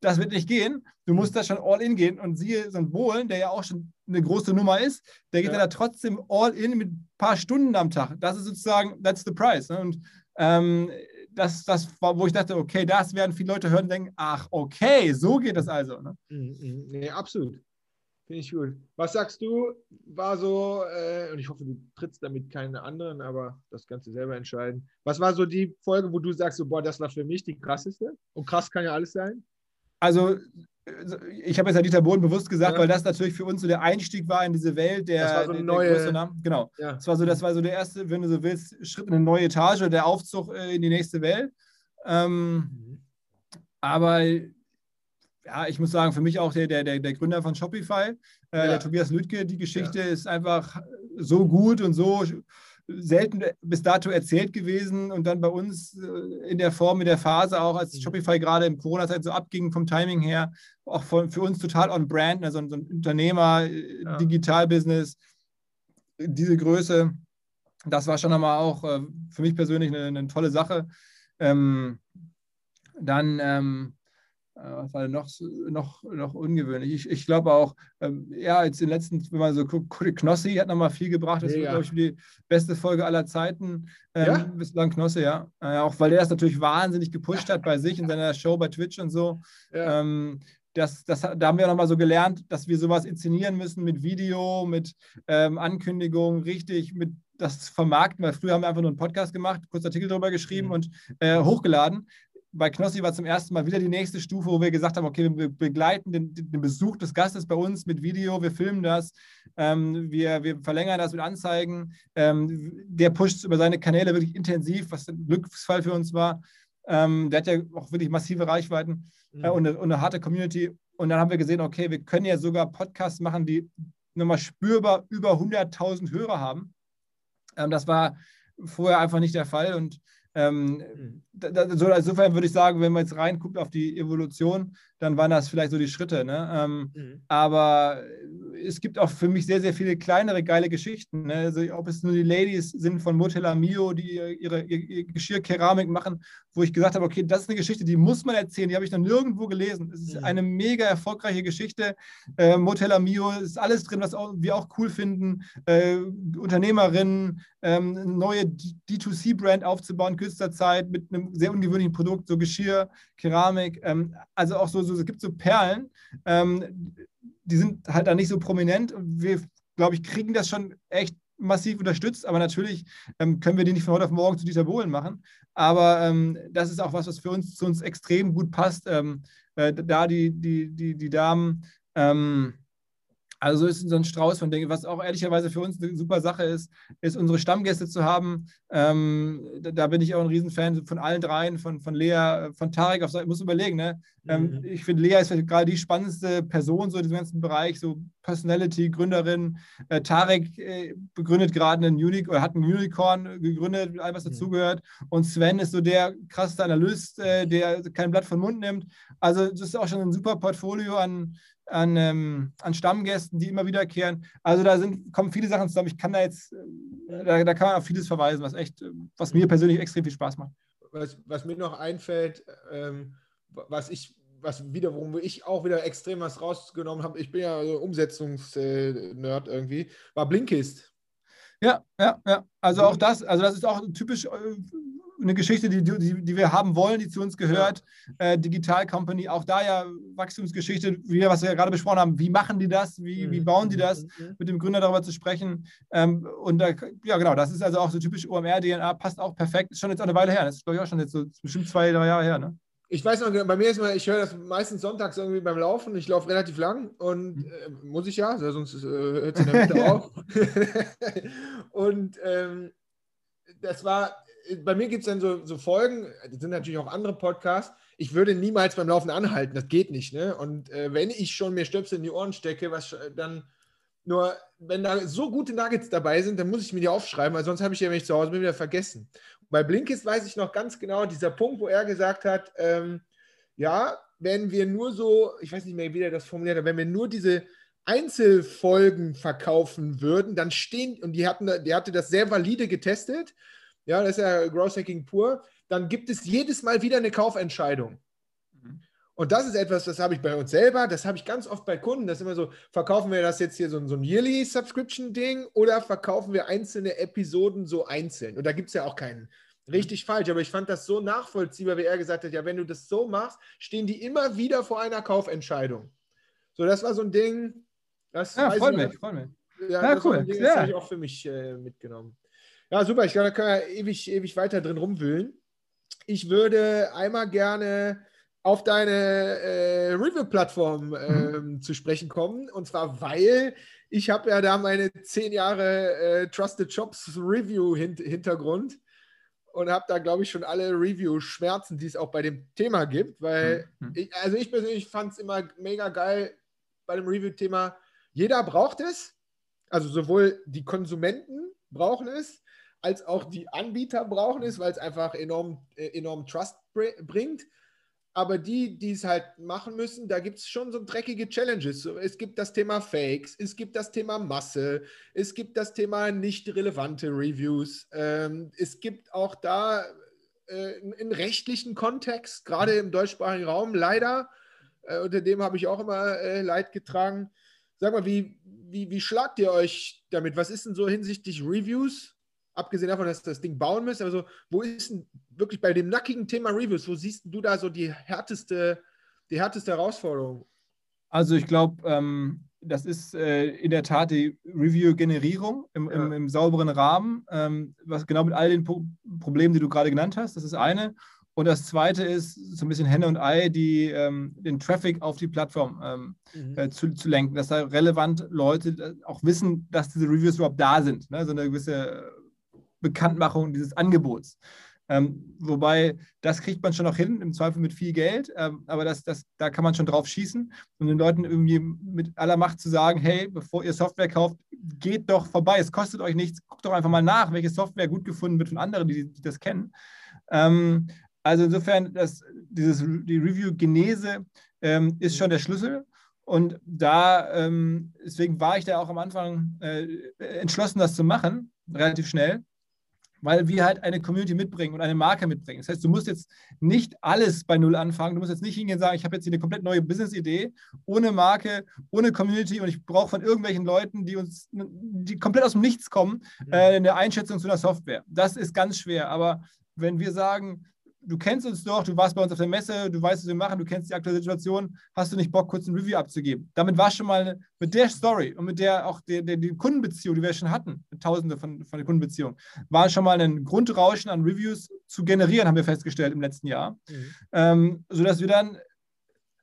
[0.00, 0.86] das wird nicht gehen.
[1.06, 2.18] Du musst da schon all in gehen.
[2.18, 5.52] Und siehe, so ein Bohlen, der ja auch schon eine große Nummer ist, der geht
[5.52, 5.58] ja.
[5.58, 8.16] da trotzdem all in mit ein paar Stunden am Tag.
[8.18, 9.68] Das ist sozusagen, that's the price.
[9.68, 9.80] Ne?
[9.80, 10.00] Und
[10.38, 10.90] ähm,
[11.30, 14.48] das, das war, wo ich dachte, okay, das werden viele Leute hören und denken, ach,
[14.50, 16.00] okay, so geht das also.
[16.00, 16.16] Ne?
[16.28, 16.84] Mhm, mhm.
[16.88, 17.60] Nee, absolut.
[18.26, 18.76] Finde ich gut.
[18.96, 19.72] Was sagst du,
[20.06, 24.12] war so, äh, und ich hoffe, du trittst damit keine anderen, aber das kannst du
[24.12, 24.88] selber entscheiden.
[25.04, 27.58] Was war so die Folge, wo du sagst, so, boah, das war für mich die
[27.58, 28.16] krasseste?
[28.32, 29.44] Und krass kann ja alles sein
[30.00, 30.36] also
[31.44, 32.78] ich habe jetzt ja Dieter Bohlen bewusst gesagt, ja.
[32.80, 35.44] weil das natürlich für uns so der Einstieg war in diese Welt der, das war
[35.46, 36.40] so eine neue, der Namen.
[36.42, 36.70] Genau.
[36.78, 36.94] Ja.
[36.94, 39.24] Das war so, das war so der erste, wenn du so willst, Schritt in eine
[39.24, 41.52] neue Etage, der Aufzug äh, in die nächste Welt.
[42.06, 43.02] Ähm, mhm.
[43.80, 48.10] Aber ja, ich muss sagen, für mich auch der, der, der Gründer von Shopify,
[48.50, 50.80] äh, der Tobias Lüttke, die Geschichte ist einfach
[51.16, 52.24] so gut und so
[52.98, 57.18] selten bis dato erzählt gewesen und dann bei uns äh, in der Form, in der
[57.18, 58.00] Phase auch, als mhm.
[58.00, 60.52] Shopify gerade in Corona-Zeit so abging vom Timing her,
[60.84, 64.16] auch von, für uns total on brand, also so ein Unternehmer, äh, ja.
[64.16, 65.16] Digital-Business,
[66.18, 67.12] diese Größe,
[67.86, 69.00] das war schon einmal auch äh,
[69.30, 70.86] für mich persönlich eine, eine tolle Sache.
[71.38, 71.98] Ähm,
[73.00, 73.99] dann ähm, äh,
[74.62, 75.28] was war denn noch,
[75.68, 76.92] noch, noch ungewöhnlich?
[76.92, 80.54] Ich, ich glaube auch, ähm, ja, jetzt in den letzten, wenn man so guckt, Knossi
[80.54, 81.42] hat nochmal viel gebracht.
[81.42, 82.16] Das ja, ist, glaube ich, die
[82.48, 83.88] beste Folge aller Zeiten.
[84.14, 84.38] Ähm, ja?
[84.54, 85.50] Bislang Knossi, ja.
[85.60, 88.68] Äh, auch weil der das natürlich wahnsinnig gepusht hat bei sich in seiner Show bei
[88.68, 89.40] Twitch und so.
[89.72, 90.00] Ja.
[90.00, 90.40] Ähm,
[90.74, 94.66] das, das, da haben wir nochmal so gelernt, dass wir sowas inszenieren müssen mit Video,
[94.66, 94.94] mit
[95.26, 99.62] ähm, Ankündigungen, richtig mit das vermarkten, weil früher haben wir einfach nur einen Podcast gemacht,
[99.70, 100.74] kurz Artikel darüber geschrieben mhm.
[100.74, 102.06] und äh, hochgeladen
[102.52, 105.30] bei Knossi war zum ersten Mal wieder die nächste Stufe, wo wir gesagt haben, okay,
[105.34, 109.12] wir begleiten den, den Besuch des Gastes bei uns mit Video, wir filmen das,
[109.56, 111.92] ähm, wir, wir verlängern das mit Anzeigen.
[112.14, 116.42] Ähm, der pusht über seine Kanäle wirklich intensiv, was ein Glücksfall für uns war.
[116.88, 119.44] Ähm, der hat ja auch wirklich massive Reichweiten mhm.
[119.44, 120.70] äh, und, eine, und, eine, harte Community.
[120.96, 123.70] Und dann haben wir gesehen, okay, wir können ja sogar Podcasts machen, die
[124.14, 126.74] nochmal spürbar über 100.000 Hörer haben.
[127.56, 128.16] Ähm, das war
[128.64, 130.00] vorher einfach nicht der Fall und
[130.34, 131.22] ähm, mhm.
[131.32, 135.30] da, so, insofern würde ich sagen, wenn man jetzt reinguckt auf die Evolution, dann waren
[135.30, 136.24] das vielleicht so die Schritte.
[136.24, 136.50] Ne?
[136.52, 137.22] Ähm, mhm.
[137.26, 138.02] Aber
[138.64, 141.26] es gibt auch für mich sehr, sehr viele kleinere geile Geschichten.
[141.26, 141.34] Ne?
[141.34, 146.22] Also, ob es nur die Ladies sind von Motella Mio, die ihre, ihr, Geschirrkeramik machen,
[146.54, 148.84] wo ich gesagt habe, okay, das ist eine Geschichte, die muss man erzählen, die habe
[148.84, 149.90] ich noch nirgendwo gelesen.
[149.94, 150.24] Es ist mhm.
[150.24, 151.96] eine mega erfolgreiche Geschichte.
[152.36, 155.42] Äh, Motella Mio ist alles drin, was auch, wir auch cool finden.
[155.64, 155.96] Äh,
[156.36, 163.80] Unternehmerinnen, ähm, neue D2C-Brand aufzubauen, kürzester Zeit mit einem sehr ungewöhnlichen Produkt, so Geschirr, Keramik.
[163.82, 165.90] Ähm, also auch so, so, es gibt so Perlen.
[166.24, 166.94] Ähm,
[167.44, 168.94] die sind halt da nicht so prominent.
[168.96, 169.40] Wir,
[169.76, 172.84] glaube ich, kriegen das schon echt massiv unterstützt, aber natürlich
[173.18, 175.24] ähm, können wir die nicht von heute auf morgen zu Dieter Bohlen machen.
[175.54, 178.84] Aber ähm, das ist auch was, was für uns zu uns extrem gut passt.
[178.86, 179.22] Ähm,
[179.56, 182.54] äh, da die, die, die, die Damen ähm,
[183.40, 184.68] also ist so ein Strauß von Dingen.
[184.68, 188.46] Was auch ehrlicherweise für uns eine super Sache ist, ist unsere Stammgäste zu haben.
[188.70, 193.02] Ähm, da, bin ich auch ein Riesenfan von allen dreien, von, von Lea, von Tarek.
[193.02, 194.00] Auf, ich muss überlegen, ne?
[194.28, 194.64] Ähm, mhm.
[194.64, 197.98] ich finde, Lea ist gerade die spannendste Person so in diesem ganzen Bereich, so
[198.30, 199.58] Personality, Gründerin.
[199.88, 204.30] Äh, Tarek äh, begründet gerade einen Unicorn oder hat ein Unicorn gegründet, all was mhm.
[204.30, 204.82] dazugehört.
[205.08, 208.86] Und Sven ist so der krasseste Analyst, äh, der kein Blatt vom Mund nimmt.
[209.18, 213.66] Also das ist auch schon ein super Portfolio an, an, ähm, an Stammgästen, die immer
[213.66, 214.24] wiederkehren.
[214.44, 215.88] Also da sind, kommen viele Sachen zusammen.
[215.88, 218.90] Ich kann da jetzt, äh, da, da kann man auf vieles verweisen, was echt, äh,
[219.16, 220.52] was mir persönlich extrem viel Spaß macht.
[220.92, 223.16] Was, was mir noch einfällt, ähm,
[223.48, 227.64] was ich, was wiederum, wo ich auch wieder extrem was rausgenommen habe, ich bin ja
[227.64, 230.92] so Umsetzungsnerd irgendwie, war Blinkist.
[231.62, 232.44] Ja, ja, ja.
[232.60, 234.28] Also auch das, also das ist auch typisch äh,
[235.22, 237.82] eine Geschichte, die, die, die wir haben wollen, die zu uns gehört.
[238.18, 242.18] Äh, Digital Company, auch da ja Wachstumsgeschichte, wie, was wir ja gerade besprochen haben.
[242.18, 243.02] Wie machen die das?
[243.02, 243.30] Wie, mhm.
[243.30, 244.04] wie bauen die das?
[244.04, 244.36] Mhm.
[244.38, 245.66] Mit dem Gründer darüber zu sprechen.
[245.92, 246.70] Ähm, und da,
[247.04, 249.70] ja, genau, das ist also auch so typisch OMR-DNA, passt auch perfekt.
[249.72, 250.44] Ist schon jetzt auch eine Weile her.
[250.44, 252.38] Das ist, glaube ich, auch schon jetzt so bestimmt zwei, drei Jahre her.
[252.38, 252.56] Ne?
[252.92, 255.94] Ich weiß noch, bei mir ist mal, ich höre das meistens sonntags irgendwie beim Laufen.
[255.94, 257.44] Ich laufe relativ lang und mhm.
[257.44, 260.10] äh, muss ich ja, sonst äh, hört es in der Mitte auf.
[261.70, 262.72] und ähm,
[263.60, 264.16] das war,
[264.64, 267.72] bei mir gibt es dann so, so Folgen, das sind natürlich auch andere Podcasts.
[267.96, 270.12] Ich würde niemals beim Laufen anhalten, das geht nicht.
[270.12, 270.34] Ne?
[270.34, 273.44] Und äh, wenn ich schon mir Stöpsel in die Ohren stecke, was dann
[274.04, 277.44] nur, wenn da so gute Nuggets dabei sind, dann muss ich mir die aufschreiben, weil
[277.44, 279.08] sonst habe ich die, wenn ich zu Hause wieder vergessen.
[279.40, 283.00] Und bei Blinkist weiß ich noch ganz genau, dieser Punkt, wo er gesagt hat, ähm,
[283.56, 286.76] ja, wenn wir nur so, ich weiß nicht mehr, wie er das formuliert hat, wenn
[286.76, 287.44] wir nur diese
[287.84, 293.34] Einzelfolgen verkaufen würden, dann stehen, und die hatten, die hatte das sehr valide getestet,
[293.86, 297.98] ja, das ist ja Growth Hacking pur, dann gibt es jedes Mal wieder eine Kaufentscheidung.
[299.20, 301.66] Und das ist etwas, das habe ich bei uns selber, das habe ich ganz oft
[301.66, 304.46] bei Kunden, das ist immer so, verkaufen wir das jetzt hier so, so ein Yearly
[304.46, 308.38] Subscription-Ding oder verkaufen wir einzelne Episoden so einzeln?
[308.38, 309.28] Und da gibt es ja auch keinen
[309.66, 309.74] mhm.
[309.74, 312.64] richtig falsch, aber ich fand das so nachvollziehbar, wie er gesagt hat, ja, wenn du
[312.64, 315.92] das so machst, stehen die immer wieder vor einer Kaufentscheidung.
[316.54, 317.66] So, das war so ein Ding,
[318.12, 319.28] das ja, freut mich, freut mich.
[319.68, 320.24] Ja, ja cool.
[320.24, 320.56] Ding, das ja.
[320.60, 322.16] habe ich auch für mich äh, mitgenommen.
[322.70, 323.04] Ja, super.
[323.04, 325.38] Ich glaube, da können wir ewig, ewig weiter drin rumwühlen.
[326.06, 328.06] Ich würde einmal gerne
[328.42, 331.62] auf deine äh, Review-Plattform äh, mhm.
[331.62, 332.50] zu sprechen kommen.
[332.50, 333.54] Und zwar, weil
[333.90, 338.78] ich habe ja da meine zehn Jahre äh, Trusted Shops Review-Hintergrund
[339.52, 343.20] und habe da, glaube ich, schon alle Review-Schmerzen, die es auch bei dem Thema gibt.
[343.20, 343.92] Weil, mhm.
[343.94, 346.34] ich, also ich persönlich fand es immer mega geil
[346.86, 347.76] bei dem Review-Thema.
[348.12, 349.16] Jeder braucht es.
[349.68, 352.42] Also sowohl die Konsumenten brauchen es,
[352.82, 357.42] als auch die Anbieter brauchen es, weil es einfach enorm, äh, enorm Trust bringt.
[358.12, 361.86] Aber die, die es halt machen müssen, da gibt es schon so dreckige Challenges.
[361.86, 364.82] Es gibt das Thema Fakes, es gibt das Thema Masse,
[365.14, 367.86] es gibt das Thema nicht relevante Reviews.
[367.92, 369.84] Ähm, es gibt auch da
[370.48, 374.28] äh, einen rechtlichen Kontext, gerade im deutschsprachigen Raum, leider.
[374.82, 377.30] Äh, unter dem habe ich auch immer äh, Leid getragen.
[377.76, 380.36] Sag mal, wie, wie, wie schlagt ihr euch damit?
[380.36, 382.16] Was ist denn so hinsichtlich Reviews?
[382.54, 386.26] Abgesehen davon, dass das Ding bauen müsst, also wo ist denn wirklich bei dem nackigen
[386.26, 388.82] Thema Reviews, wo siehst du da so die härteste,
[389.30, 390.46] die härteste Herausforderung?
[391.08, 396.28] Also ich glaube, ähm, das ist äh, in der Tat die Review-Generierung im, im, im,
[396.28, 398.84] sauberen Rahmen, ähm, was genau mit all den po
[399.18, 400.94] Problemen, die du gerade genannt hast, das ist eine.
[401.34, 405.16] Und das zweite ist so ein bisschen Henne und Ei, die, ähm, den Traffic auf
[405.16, 406.58] die Plattform ähm, mhm.
[406.58, 410.60] äh, zu, zu, lenken, dass da relevant Leute äh, auch wissen, dass diese Reviews überhaupt
[410.60, 411.10] da sind.
[411.10, 411.24] Ne?
[411.24, 412.12] So eine gewisse
[412.80, 414.38] Bekanntmachung dieses Angebots.
[414.90, 418.84] Ähm, wobei, das kriegt man schon noch hin, im Zweifel mit viel Geld, ähm, aber
[418.84, 422.58] das, das, da kann man schon drauf schießen und den Leuten irgendwie mit aller Macht
[422.58, 424.36] zu sagen, hey, bevor ihr Software kauft,
[424.80, 428.04] geht doch vorbei, es kostet euch nichts, guckt doch einfach mal nach, welche Software gut
[428.04, 429.72] gefunden wird von anderen, die, die das kennen.
[430.32, 430.88] Ähm,
[431.22, 434.26] also insofern, das, dieses, die Review-Genese
[434.60, 435.86] ähm, ist schon der Schlüssel.
[436.24, 439.86] Und da, ähm, deswegen war ich da auch am Anfang äh,
[440.18, 442.42] entschlossen, das zu machen, relativ schnell
[443.22, 445.60] weil wir halt eine Community mitbringen und eine Marke mitbringen.
[445.60, 446.30] Das heißt, du musst jetzt
[446.60, 448.14] nicht alles bei Null anfangen.
[448.14, 450.52] Du musst jetzt nicht hingehen und sagen, ich habe jetzt hier eine komplett neue Business-Idee,
[450.86, 455.52] ohne Marke, ohne Community und ich brauche von irgendwelchen Leuten, die uns, die komplett aus
[455.52, 456.52] dem Nichts kommen, mhm.
[456.52, 458.04] äh, eine Einschätzung zu einer Software.
[458.06, 459.10] Das ist ganz schwer.
[459.10, 459.42] Aber
[459.76, 460.64] wenn wir sagen,
[461.02, 463.34] du kennst uns doch, du warst bei uns auf der Messe, du weißt, was wir
[463.34, 466.50] machen, du kennst die aktuelle Situation, hast du nicht Bock, kurz ein Review abzugeben?
[466.54, 470.14] Damit war schon mal mit der Story und mit der auch der, der, die Kundenbeziehung,
[470.14, 472.36] die wir schon hatten, Tausende von, von Kundenbeziehungen,
[472.68, 476.72] war schon mal ein Grundrauschen an Reviews zu generieren, haben wir festgestellt im letzten Jahr,
[476.88, 477.14] mhm.
[477.32, 478.58] ähm, sodass wir dann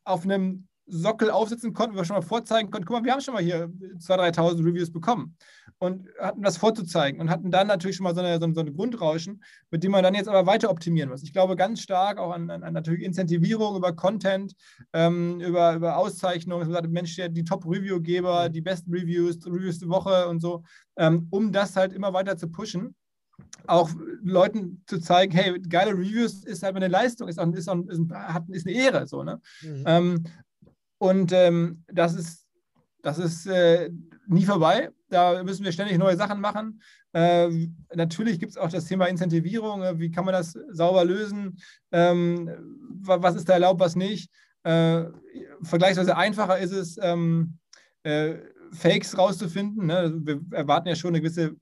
[0.04, 3.22] auf einem Sockel aufsetzen konnten, wo wir schon mal vorzeigen konnten, guck mal, wir haben
[3.22, 3.68] schon mal hier
[4.00, 5.36] 2.000, 3.000 Reviews bekommen
[5.80, 9.44] und hatten das vorzuzeigen und hatten dann natürlich schon mal so eine, so eine, Grundrauschen,
[9.70, 11.24] mit dem man dann jetzt aber weiter optimieren muss.
[11.24, 14.56] Ich glaube ganz stark auch an, an, an natürlich Incentivierung über Content,
[14.94, 20.40] ähm, über, über Auszeichnungen, also Mensch, die Top-Review-Geber, die besten Reviews, Reviews der Woche und
[20.40, 20.64] so,
[20.98, 22.96] ähm, um das halt immer weiter zu pushen
[23.68, 23.92] auch
[24.24, 28.02] Leuten zu zeigen, hey, geile Reviews ist halt eine Leistung, ist, auch, ist, auch, ist,
[28.50, 29.08] ist eine Ehre.
[29.08, 29.40] So, ne?
[29.62, 29.84] Mhm.
[29.86, 30.24] Ähm,
[30.98, 32.48] und ähm, das ist,
[33.02, 33.90] das ist äh,
[34.28, 34.92] nie vorbei.
[35.10, 36.82] Da müssen wir ständig neue Sachen machen.
[37.14, 37.50] Äh,
[37.96, 39.84] natürlich gibt es auch das Thema Incentivierung.
[39.84, 41.58] Äh, wie kann man das sauber lösen?
[41.92, 42.50] Ähm,
[43.02, 44.30] was ist da erlaubt, was nicht?
[44.64, 45.06] Äh,
[45.62, 47.58] vergleichsweise einfacher ist es, ähm,
[48.04, 48.36] äh,
[48.72, 49.86] Fakes rauszufinden.
[49.86, 50.14] Ne?
[50.24, 51.56] Wir erwarten ja schon eine gewisse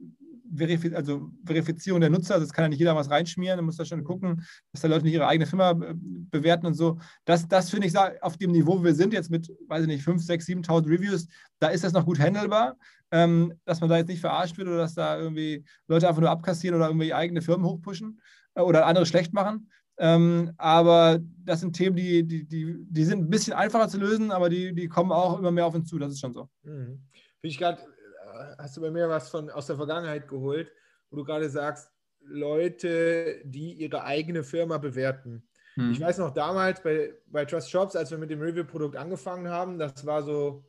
[0.54, 2.36] Verifiz also Verifizierung der Nutzer.
[2.36, 3.58] Also es kann ja nicht jeder was reinschmieren.
[3.58, 6.74] Man muss da schon gucken, dass da Leute nicht ihre eigene Firma äh, bewerten und
[6.74, 7.00] so.
[7.26, 10.04] Das, das finde ich auf dem Niveau, wo wir sind, jetzt mit, weiß ich nicht,
[10.04, 11.28] 5, 6, 7.000 Reviews,
[11.60, 12.76] da ist das noch gut handelbar.
[13.12, 16.32] Ähm, dass man da jetzt nicht verarscht wird oder dass da irgendwie Leute einfach nur
[16.32, 18.20] abkassieren oder irgendwie eigene Firmen hochpushen
[18.56, 19.70] äh, oder andere schlecht machen.
[19.98, 24.32] Ähm, aber das sind Themen, die, die, die, die sind ein bisschen einfacher zu lösen,
[24.32, 25.98] aber die, die kommen auch immer mehr auf uns zu.
[25.98, 26.50] Das ist schon so.
[26.64, 27.02] Mhm.
[27.40, 27.82] Finde ich gerade,
[28.58, 30.72] hast du bei mir was von aus der Vergangenheit geholt,
[31.10, 35.48] wo du gerade sagst, Leute, die ihre eigene Firma bewerten.
[35.76, 35.92] Mhm.
[35.92, 39.78] Ich weiß noch damals bei, bei Trust Shops, als wir mit dem Review-Produkt angefangen haben,
[39.78, 40.66] das war so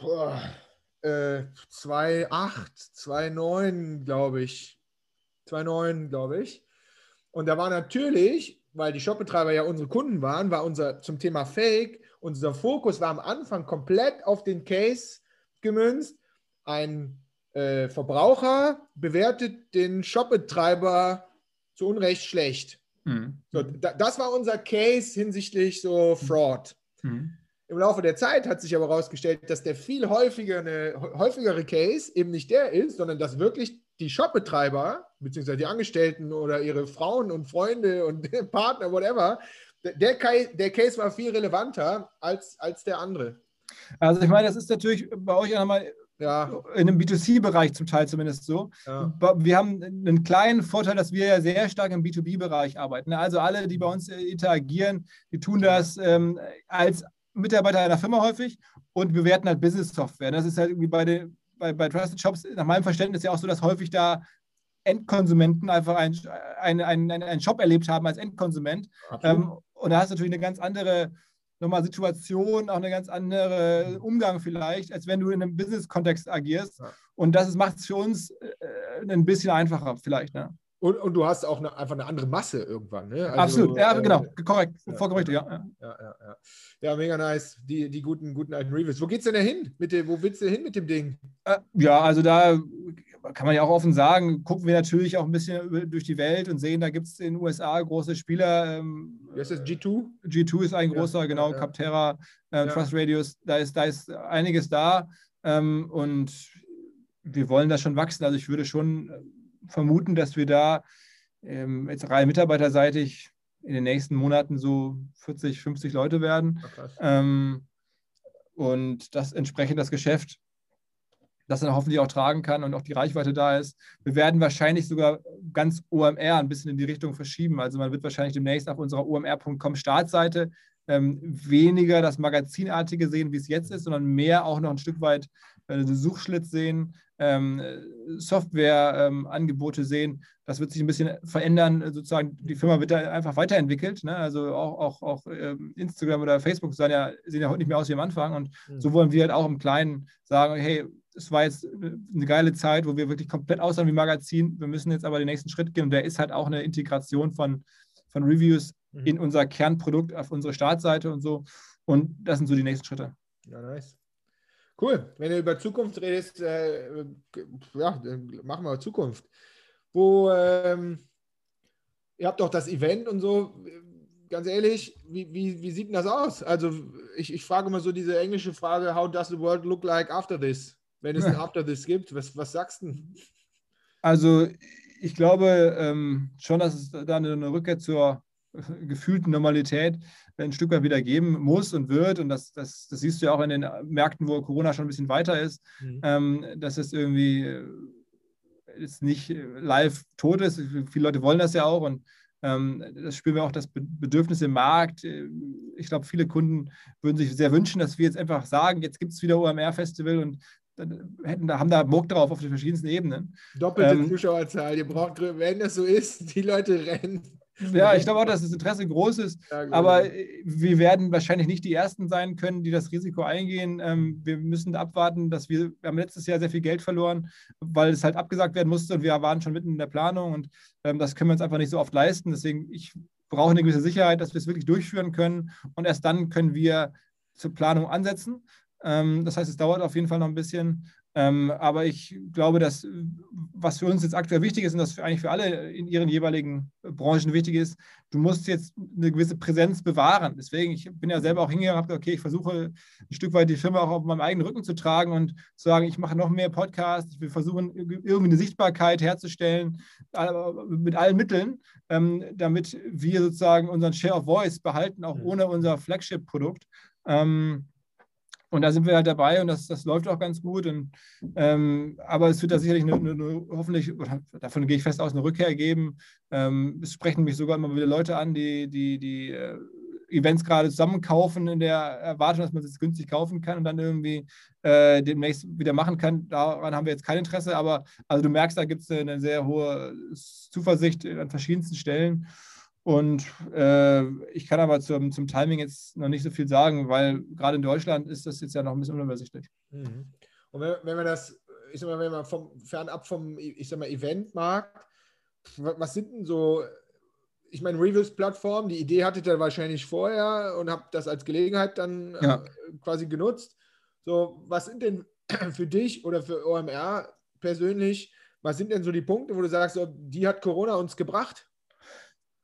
[0.00, 0.40] boah,
[1.02, 2.28] äh, 2,8,
[2.94, 4.78] 2,9, glaube ich.
[5.48, 6.64] 2,9, glaube ich.
[7.30, 11.44] Und da war natürlich, weil die Shopbetreiber ja unsere Kunden waren, war unser zum Thema
[11.44, 15.19] Fake, unser Fokus war am Anfang komplett auf den Case
[15.62, 16.16] gemünzt.
[16.64, 17.18] Ein
[17.52, 21.28] äh, Verbraucher bewertet den Shopbetreiber
[21.74, 22.80] zu Unrecht schlecht.
[23.04, 23.38] Mhm.
[23.52, 26.76] So, da, das war unser Case hinsichtlich so Fraud.
[27.02, 27.36] Mhm.
[27.68, 32.10] Im Laufe der Zeit hat sich aber herausgestellt, dass der viel häufiger eine, häufigere Case
[32.14, 37.30] eben nicht der ist, sondern dass wirklich die Shopbetreiber, beziehungsweise die Angestellten oder ihre Frauen
[37.30, 39.38] und Freunde und Partner, whatever,
[39.84, 40.14] der,
[40.52, 43.40] der Case war viel relevanter als, als der andere.
[43.98, 46.50] Also ich meine, das ist natürlich bei euch auch nochmal ja.
[46.74, 48.70] in einem B2C-Bereich zum Teil zumindest so.
[48.86, 49.12] Ja.
[49.36, 53.12] Wir haben einen kleinen Vorteil, dass wir ja sehr stark im B2B-Bereich arbeiten.
[53.12, 58.20] Also alle, die bei uns äh, interagieren, die tun das ähm, als Mitarbeiter einer Firma
[58.20, 58.58] häufig
[58.92, 60.30] und bewerten halt Business-Software.
[60.30, 63.38] Das ist halt irgendwie bei, den, bei, bei Trusted Shops nach meinem Verständnis ja auch
[63.38, 64.22] so, dass häufig da
[64.84, 66.16] Endkonsumenten einfach einen
[66.60, 68.88] ein, ein, ein Shop erlebt haben als Endkonsument.
[69.22, 71.12] Ähm, und da hast du natürlich eine ganz andere
[71.60, 76.80] nochmal Situation, auch eine ganz andere Umgang vielleicht, als wenn du in einem Business-Kontext agierst.
[76.80, 76.92] Ja.
[77.14, 78.46] Und das macht es für uns äh,
[79.08, 80.34] ein bisschen einfacher vielleicht.
[80.34, 80.52] Ne?
[80.80, 83.10] Und, und du hast auch eine, einfach eine andere Masse irgendwann.
[83.10, 83.26] Ne?
[83.26, 85.46] Also, Absolut, ja, äh, genau, korrekt, ja, vollkommen richtig, ja.
[85.46, 86.36] Ja, ja, ja.
[86.80, 88.98] ja, mega nice, die, die guten, guten alten Reviews.
[88.98, 89.74] Wo geht's denn da hin?
[89.78, 91.18] Mit dem, wo willst du hin mit dem Ding?
[91.44, 92.58] Äh, ja, also da
[93.34, 96.48] kann man ja auch offen sagen, gucken wir natürlich auch ein bisschen durch die Welt
[96.48, 98.78] und sehen, da gibt es in den USA große Spieler.
[98.78, 100.06] Ähm, das, G2?
[100.24, 102.18] G2 ist ein großer, genau, ja, genau, Capterra,
[102.50, 105.08] äh, Trust Radius, da ist, da ist einiges da
[105.44, 106.50] ähm, und
[107.22, 108.24] wir wollen da schon wachsen.
[108.24, 109.10] Also ich würde schon
[109.68, 110.82] vermuten, dass wir da
[111.42, 113.30] ähm, jetzt rein mitarbeiterseitig
[113.62, 116.62] in den nächsten Monaten so 40, 50 Leute werden.
[116.98, 117.66] Ähm,
[118.54, 120.38] und das entsprechend das Geschäft,
[121.50, 123.76] das dann hoffentlich auch tragen kann und auch die Reichweite da ist.
[124.04, 125.18] Wir werden wahrscheinlich sogar
[125.52, 127.58] ganz OMR ein bisschen in die Richtung verschieben.
[127.60, 130.52] Also man wird wahrscheinlich demnächst auf unserer omr.com Startseite
[130.86, 135.00] ähm, weniger das Magazinartige sehen, wie es jetzt ist, sondern mehr auch noch ein Stück
[135.00, 135.26] weit
[135.66, 137.60] äh, Suchschlitz sehen, ähm,
[138.18, 140.24] Softwareangebote ähm, sehen.
[140.46, 141.82] Das wird sich ein bisschen verändern.
[141.92, 144.04] Sozusagen, die Firma wird da einfach weiterentwickelt.
[144.04, 144.14] Ne?
[144.14, 147.78] Also auch, auch, auch ähm, Instagram oder Facebook sehen ja, sehen ja heute nicht mehr
[147.78, 148.34] aus wie am Anfang.
[148.34, 148.80] Und mhm.
[148.80, 150.84] so wollen wir halt auch im Kleinen sagen, hey,
[151.20, 154.58] es war jetzt eine geile Zeit, wo wir wirklich komplett aussahen wie Magazin.
[154.58, 155.84] Wir müssen jetzt aber den nächsten Schritt gehen.
[155.84, 157.64] Und der ist halt auch eine Integration von,
[158.08, 159.06] von Reviews mhm.
[159.06, 161.44] in unser Kernprodukt auf unsere Startseite und so.
[161.84, 163.14] Und das sind so die nächsten Schritte.
[163.46, 163.96] Ja, nice.
[164.80, 165.12] Cool.
[165.18, 167.04] Wenn du über Zukunft redest, äh,
[167.74, 168.02] ja,
[168.42, 169.28] machen wir Zukunft.
[169.92, 170.98] Wo, ähm,
[172.16, 173.62] ihr habt doch das Event und so.
[174.30, 176.42] Ganz ehrlich, wie, wie, wie sieht denn das aus?
[176.42, 176.70] Also,
[177.16, 180.40] ich, ich frage immer so diese englische Frage: How does the world look like after
[180.40, 180.79] this?
[181.00, 182.94] Wenn es ein After this gibt, was, was sagst du?
[184.02, 184.48] Also,
[185.00, 188.22] ich glaube ähm, schon, dass es da eine, eine Rückkehr zur
[188.86, 189.98] gefühlten Normalität
[190.36, 192.18] ein Stück weit wieder geben muss und wird.
[192.18, 194.88] Und das, das, das siehst du ja auch in den Märkten, wo Corona schon ein
[194.88, 196.00] bisschen weiter ist, mhm.
[196.02, 197.66] ähm, dass es irgendwie äh,
[198.78, 200.60] jetzt nicht live tot ist.
[200.90, 202.04] Viele Leute wollen das ja auch und
[202.42, 205.04] ähm, das spüren wir auch das Bedürfnis im Markt.
[205.76, 206.70] Ich glaube, viele Kunden
[207.02, 210.38] würden sich sehr wünschen, dass wir jetzt einfach sagen, jetzt gibt es wieder OMR-Festival und
[211.24, 213.34] hätten da, haben da Bock drauf auf den verschiedensten Ebenen.
[213.58, 217.22] Doppelte ähm, Zuschauerzahl, ihr braucht, wenn das so ist, die Leute rennen.
[217.72, 219.38] Ja, ich glaube auch, dass das Interesse groß ist.
[219.50, 220.04] Ja, aber
[220.44, 223.80] wir werden wahrscheinlich nicht die Ersten sein können, die das Risiko eingehen.
[223.84, 227.28] Ähm, wir müssen abwarten, dass wir, wir haben letztes Jahr sehr viel Geld verloren,
[227.60, 230.48] weil es halt abgesagt werden musste und wir waren schon mitten in der Planung und
[230.84, 232.30] ähm, das können wir uns einfach nicht so oft leisten.
[232.30, 232.94] Deswegen, ich
[233.28, 236.92] brauche eine gewisse Sicherheit, dass wir es wirklich durchführen können und erst dann können wir
[237.34, 238.42] zur Planung ansetzen.
[238.82, 240.86] Ähm, das heißt, es dauert auf jeden Fall noch ein bisschen.
[241.16, 242.86] Ähm, aber ich glaube, dass
[243.52, 246.08] was für uns jetzt aktuell wichtig ist und das für, eigentlich für alle in ihren
[246.08, 247.76] jeweiligen Branchen wichtig ist,
[248.10, 250.34] du musst jetzt eine gewisse Präsenz bewahren.
[250.36, 253.50] Deswegen, ich bin ja selber auch hingegangen habe gesagt, okay, ich versuche ein Stück weit
[253.50, 256.30] die Firma auch auf meinem eigenen Rücken zu tragen und zu sagen, ich mache noch
[256.30, 259.82] mehr Podcasts, ich will versuchen, irgendwie eine Sichtbarkeit herzustellen
[260.68, 261.58] mit allen Mitteln,
[261.88, 266.68] ähm, damit wir sozusagen unseren Share of Voice behalten, auch ohne unser Flagship-Produkt.
[267.04, 267.66] Ähm,
[268.50, 270.66] und da sind wir halt dabei und das, das läuft auch ganz gut.
[270.66, 270.90] Und,
[271.36, 273.92] ähm, aber es wird da sicherlich eine, eine, eine, hoffentlich,
[274.40, 275.98] davon gehe ich fest aus, eine Rückkehr geben.
[276.30, 279.56] Ähm, es sprechen mich sogar immer wieder Leute an, die, die, die äh,
[280.10, 284.26] Events gerade zusammenkaufen in der Erwartung, dass man es günstig kaufen kann und dann irgendwie
[284.62, 286.28] äh, demnächst wieder machen kann.
[286.28, 289.46] Daran haben wir jetzt kein Interesse, aber also du merkst, da gibt es eine sehr
[289.46, 292.26] hohe Zuversicht an verschiedensten Stellen.
[292.82, 297.22] Und äh, ich kann aber zum, zum Timing jetzt noch nicht so viel sagen, weil
[297.36, 299.46] gerade in Deutschland ist das jetzt ja noch ein bisschen unübersichtlich.
[299.70, 300.06] Mhm.
[300.50, 301.38] Und wenn, wenn man das,
[301.72, 304.86] ich sag mal, wenn man vom, fernab vom, ich sag mal, Eventmarkt,
[305.56, 306.62] was sind denn so,
[307.50, 312.14] ich meine, Reviews-Plattform, die Idee hattet ihr wahrscheinlich vorher und habt das als Gelegenheit dann
[312.14, 312.44] äh, ja.
[312.82, 313.56] quasi genutzt.
[314.04, 315.04] So, was sind denn
[315.52, 319.74] für dich oder für OMR persönlich, was sind denn so die Punkte, wo du sagst,
[319.74, 321.49] so, die hat Corona uns gebracht?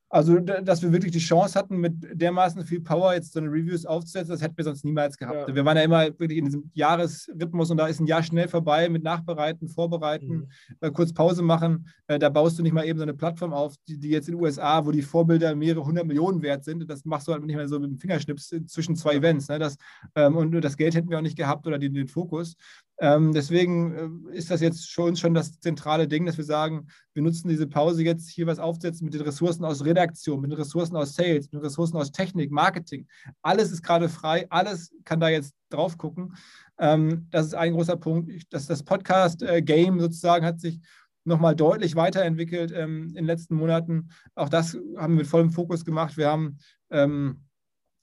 [0.08, 3.84] Also, dass wir wirklich die Chance hatten, mit dermaßen viel Power jetzt so eine Reviews
[3.84, 5.48] aufzusetzen, das hätten wir sonst niemals gehabt.
[5.48, 5.54] Ja.
[5.54, 8.88] Wir waren ja immer wirklich in diesem Jahresrhythmus und da ist ein Jahr schnell vorbei
[8.88, 10.76] mit Nachbereiten, Vorbereiten, mhm.
[10.80, 11.88] äh, kurz Pause machen.
[12.06, 14.36] Äh, da baust du nicht mal eben so eine Plattform auf, die, die, jetzt in
[14.36, 16.88] den USA, wo die Vorbilder mehrere hundert Millionen wert sind.
[16.88, 19.48] Das machst du halt nicht mehr so mit dem Fingerschnips zwischen zwei Events.
[19.48, 19.58] Ne?
[19.58, 19.76] Das,
[20.14, 22.54] ähm, und das Geld hätten wir auch nicht gehabt oder den, den Fokus.
[22.98, 26.86] Ähm, deswegen äh, ist das jetzt für uns schon das zentrale Ding, dass wir sagen,
[27.12, 30.58] wir nutzen diese Pause jetzt hier was aufzusetzen mit den Ressourcen aus Redaktion, mit den
[30.58, 33.06] Ressourcen aus Sales, mit den Ressourcen aus Technik, Marketing.
[33.42, 36.34] Alles ist gerade frei, alles kann da jetzt drauf gucken.
[36.78, 38.30] Ähm, das ist ein großer Punkt.
[38.50, 40.80] Das, das Podcast-Game sozusagen hat sich
[41.24, 44.10] nochmal deutlich weiterentwickelt ähm, in den letzten Monaten.
[44.34, 46.16] Auch das haben wir mit vollem Fokus gemacht.
[46.16, 46.58] Wir haben
[46.90, 47.42] ähm,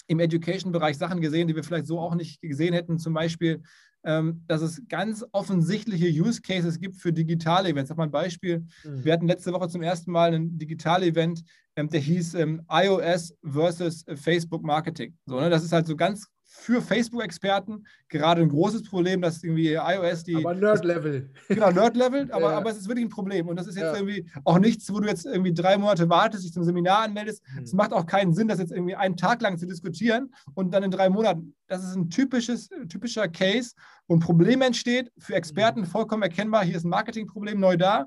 [0.07, 2.99] im Education-Bereich Sachen gesehen, die wir vielleicht so auch nicht gesehen hätten.
[2.99, 3.63] Zum Beispiel
[4.03, 7.87] dass es ganz offensichtliche Use Cases gibt für digitale Events.
[7.87, 8.65] Ich habe mal ein Beispiel.
[8.83, 9.05] Mhm.
[9.05, 11.43] Wir hatten letzte Woche zum ersten Mal ein Digital-Event,
[11.75, 15.17] ähm, der hieß ähm, iOS versus Facebook Marketing.
[15.25, 15.49] So, ne?
[15.49, 20.35] Das ist halt so ganz für Facebook-Experten gerade ein großes Problem, dass irgendwie iOS die.
[20.35, 21.29] Aber Nerd-Level.
[21.49, 22.57] Genau, Nerd-Level, aber, ja.
[22.57, 23.47] aber es ist wirklich ein Problem.
[23.47, 23.95] Und das ist jetzt ja.
[23.95, 27.43] irgendwie auch nichts, wo du jetzt irgendwie drei Monate wartest, dich zum Seminar anmeldest.
[27.55, 27.63] Mhm.
[27.63, 30.83] Es macht auch keinen Sinn, das jetzt irgendwie einen Tag lang zu diskutieren und dann
[30.83, 31.55] in drei Monaten.
[31.67, 33.73] Das ist ein typisches, typischer Case,
[34.09, 35.85] ein Problem entsteht, für Experten mhm.
[35.85, 38.05] vollkommen erkennbar, hier ist ein Marketingproblem neu da.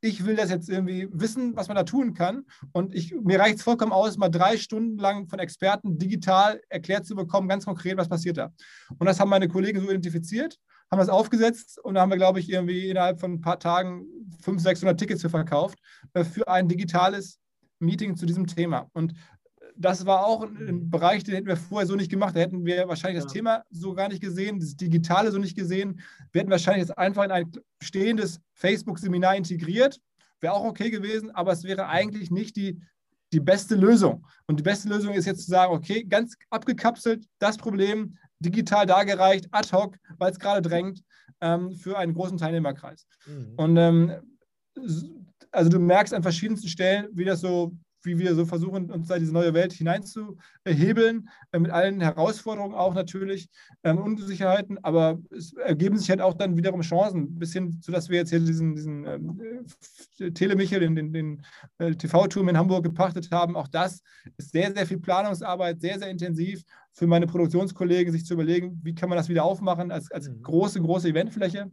[0.00, 2.44] Ich will das jetzt irgendwie wissen, was man da tun kann.
[2.72, 7.06] Und ich, mir reicht es vollkommen aus, mal drei Stunden lang von Experten digital erklärt
[7.06, 8.52] zu bekommen, ganz konkret, was passiert da.
[8.98, 10.58] Und das haben meine Kollegen so identifiziert,
[10.90, 14.06] haben das aufgesetzt und da haben wir, glaube ich, irgendwie innerhalb von ein paar Tagen
[14.42, 15.78] 500, 600 Tickets verkauft
[16.14, 17.38] äh, für ein digitales
[17.80, 18.88] Meeting zu diesem Thema.
[18.92, 19.14] Und
[19.76, 22.36] das war auch ein Bereich, den hätten wir vorher so nicht gemacht.
[22.36, 26.00] Da hätten wir wahrscheinlich das Thema so gar nicht gesehen, das Digitale so nicht gesehen.
[26.32, 27.52] Wir hätten wahrscheinlich jetzt einfach in ein
[27.82, 29.98] stehendes Facebook-Seminar integriert.
[30.40, 32.80] Wäre auch okay gewesen, aber es wäre eigentlich nicht die,
[33.32, 34.26] die beste Lösung.
[34.46, 39.48] Und die beste Lösung ist jetzt zu sagen, okay, ganz abgekapselt, das Problem digital dargereicht,
[39.52, 41.02] ad hoc, weil es gerade drängt,
[41.40, 43.06] ähm, für einen großen Teilnehmerkreis.
[43.26, 43.54] Mhm.
[43.56, 44.12] Und ähm,
[45.50, 47.72] also du merkst an verschiedensten Stellen, wie das so
[48.04, 52.94] wie wir so versuchen, uns da diese neue Welt hineinzuhebeln, äh, mit allen Herausforderungen auch
[52.94, 53.48] natürlich,
[53.84, 58.08] ähm, Unsicherheiten, aber es ergeben sich halt auch dann wiederum Chancen, bis hin zu, dass
[58.08, 59.66] wir jetzt hier diesen, diesen ähm,
[60.18, 61.42] äh, Telemichel, den, den, den
[61.78, 63.56] äh, TV-Turm in Hamburg gepachtet haben.
[63.56, 64.02] Auch das
[64.36, 68.94] ist sehr, sehr viel Planungsarbeit, sehr, sehr intensiv für meine Produktionskollegen, sich zu überlegen, wie
[68.94, 70.42] kann man das wieder aufmachen als, als mhm.
[70.42, 71.70] große, große Eventfläche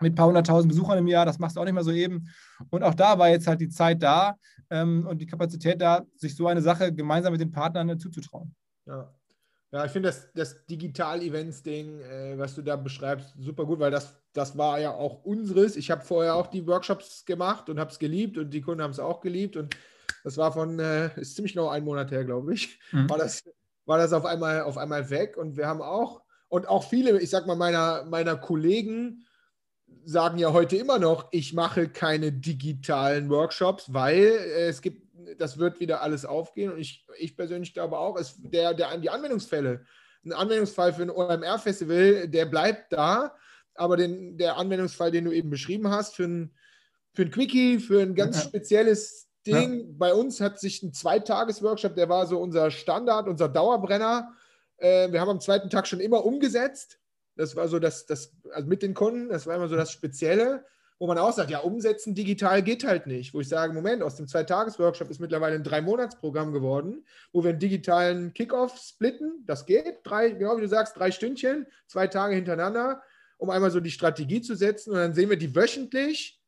[0.00, 2.28] mit ein paar hunderttausend Besuchern im Jahr, das machst du auch nicht mehr so eben.
[2.70, 4.36] Und auch da war jetzt halt die Zeit da
[4.70, 8.54] ähm, und die Kapazität da, sich so eine Sache gemeinsam mit den Partnern äh, zuzutrauen.
[8.86, 9.12] Ja.
[9.72, 14.16] Ja, ich finde das, das Digital-Events-Ding, äh, was du da beschreibst, super gut, weil das,
[14.32, 15.76] das war ja auch unseres.
[15.76, 18.92] Ich habe vorher auch die Workshops gemacht und habe es geliebt und die Kunden haben
[18.92, 19.56] es auch geliebt.
[19.56, 19.76] Und
[20.22, 23.10] das war von, äh, ist ziemlich genau ein Monat her, glaube ich, mhm.
[23.10, 23.42] war, das,
[23.86, 25.36] war das auf einmal, auf einmal weg.
[25.36, 29.25] Und wir haben auch, und auch viele, ich sag mal, meiner, meiner Kollegen,
[30.04, 35.02] sagen ja heute immer noch, ich mache keine digitalen Workshops, weil es gibt,
[35.38, 36.72] das wird wieder alles aufgehen.
[36.72, 39.84] Und ich, ich persönlich glaube auch, es, der, der, die Anwendungsfälle,
[40.24, 43.34] ein Anwendungsfall für ein OMR-Festival, der bleibt da,
[43.74, 46.54] aber den, der Anwendungsfall, den du eben beschrieben hast, für ein,
[47.12, 49.86] für ein Quickie, für ein ganz spezielles Ding, ja.
[49.90, 54.32] bei uns hat sich ein Zweitages-Workshop, der war so unser Standard, unser Dauerbrenner.
[54.78, 56.98] Äh, wir haben am zweiten Tag schon immer umgesetzt
[57.36, 60.64] Das war so das, das, also mit den Kunden, das war immer so das Spezielle,
[60.98, 63.34] wo man auch sagt, ja, umsetzen digital geht halt nicht.
[63.34, 67.58] Wo ich sage, Moment, aus dem Zwei-Tages-Workshop ist mittlerweile ein Drei-Monats-Programm geworden, wo wir einen
[67.58, 69.44] digitalen Kickoff splitten.
[69.46, 73.02] Das geht, drei, genau wie du sagst, drei Stündchen, zwei Tage hintereinander,
[73.36, 74.92] um einmal so die Strategie zu setzen.
[74.92, 76.40] Und dann sehen wir die wöchentlich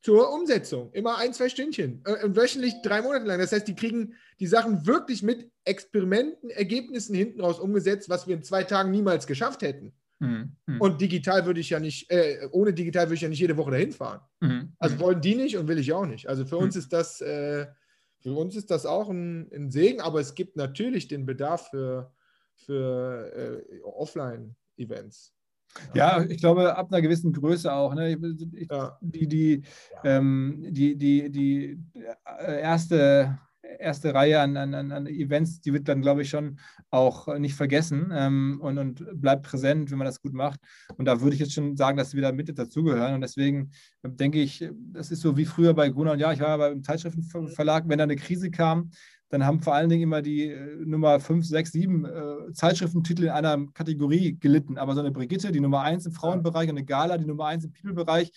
[0.00, 0.90] zur Umsetzung.
[0.92, 2.02] Immer ein, zwei Stündchen.
[2.06, 3.38] Äh, wöchentlich drei Monate lang.
[3.38, 8.34] Das heißt, die kriegen die Sachen wirklich mit Experimenten, Ergebnissen hinten raus umgesetzt, was wir
[8.34, 9.92] in zwei Tagen niemals geschafft hätten.
[10.24, 10.80] Mhm.
[10.80, 13.72] Und digital würde ich ja nicht, äh, ohne digital würde ich ja nicht jede Woche
[13.72, 14.20] dahin fahren.
[14.40, 14.72] Mhm.
[14.78, 16.28] Also wollen die nicht und will ich auch nicht.
[16.28, 17.66] Also für uns ist das, äh,
[18.20, 22.12] für uns ist das auch ein, ein, Segen, aber es gibt natürlich den Bedarf für,
[22.54, 25.34] für äh, Offline-Events.
[25.92, 27.94] Ja, ich glaube, ab einer gewissen Größe auch.
[27.94, 28.16] Ne?
[28.52, 28.96] Ich, ja.
[29.00, 29.62] Die, die,
[29.92, 30.18] ja.
[30.18, 31.78] ähm, die, die, die
[32.24, 33.38] äh, erste
[33.78, 36.58] erste Reihe an, an, an Events, die wird dann, glaube ich, schon
[36.90, 40.60] auch nicht vergessen ähm, und, und bleibt präsent, wenn man das gut macht.
[40.96, 43.14] Und da würde ich jetzt schon sagen, dass wir da mit dazugehören.
[43.14, 43.70] Und deswegen
[44.02, 46.82] denke ich, das ist so wie früher bei Gruner und Ja, ich war ja beim
[46.82, 48.90] Zeitschriftenverlag, wenn da eine Krise kam,
[49.34, 53.30] dann haben vor allen Dingen immer die äh, Nummer 5, 6, 7 äh, Zeitschriftentitel in
[53.30, 54.78] einer Kategorie gelitten.
[54.78, 57.64] Aber so eine Brigitte, die Nummer 1 im Frauenbereich, und eine Gala, die Nummer 1
[57.64, 58.30] im People-Bereich,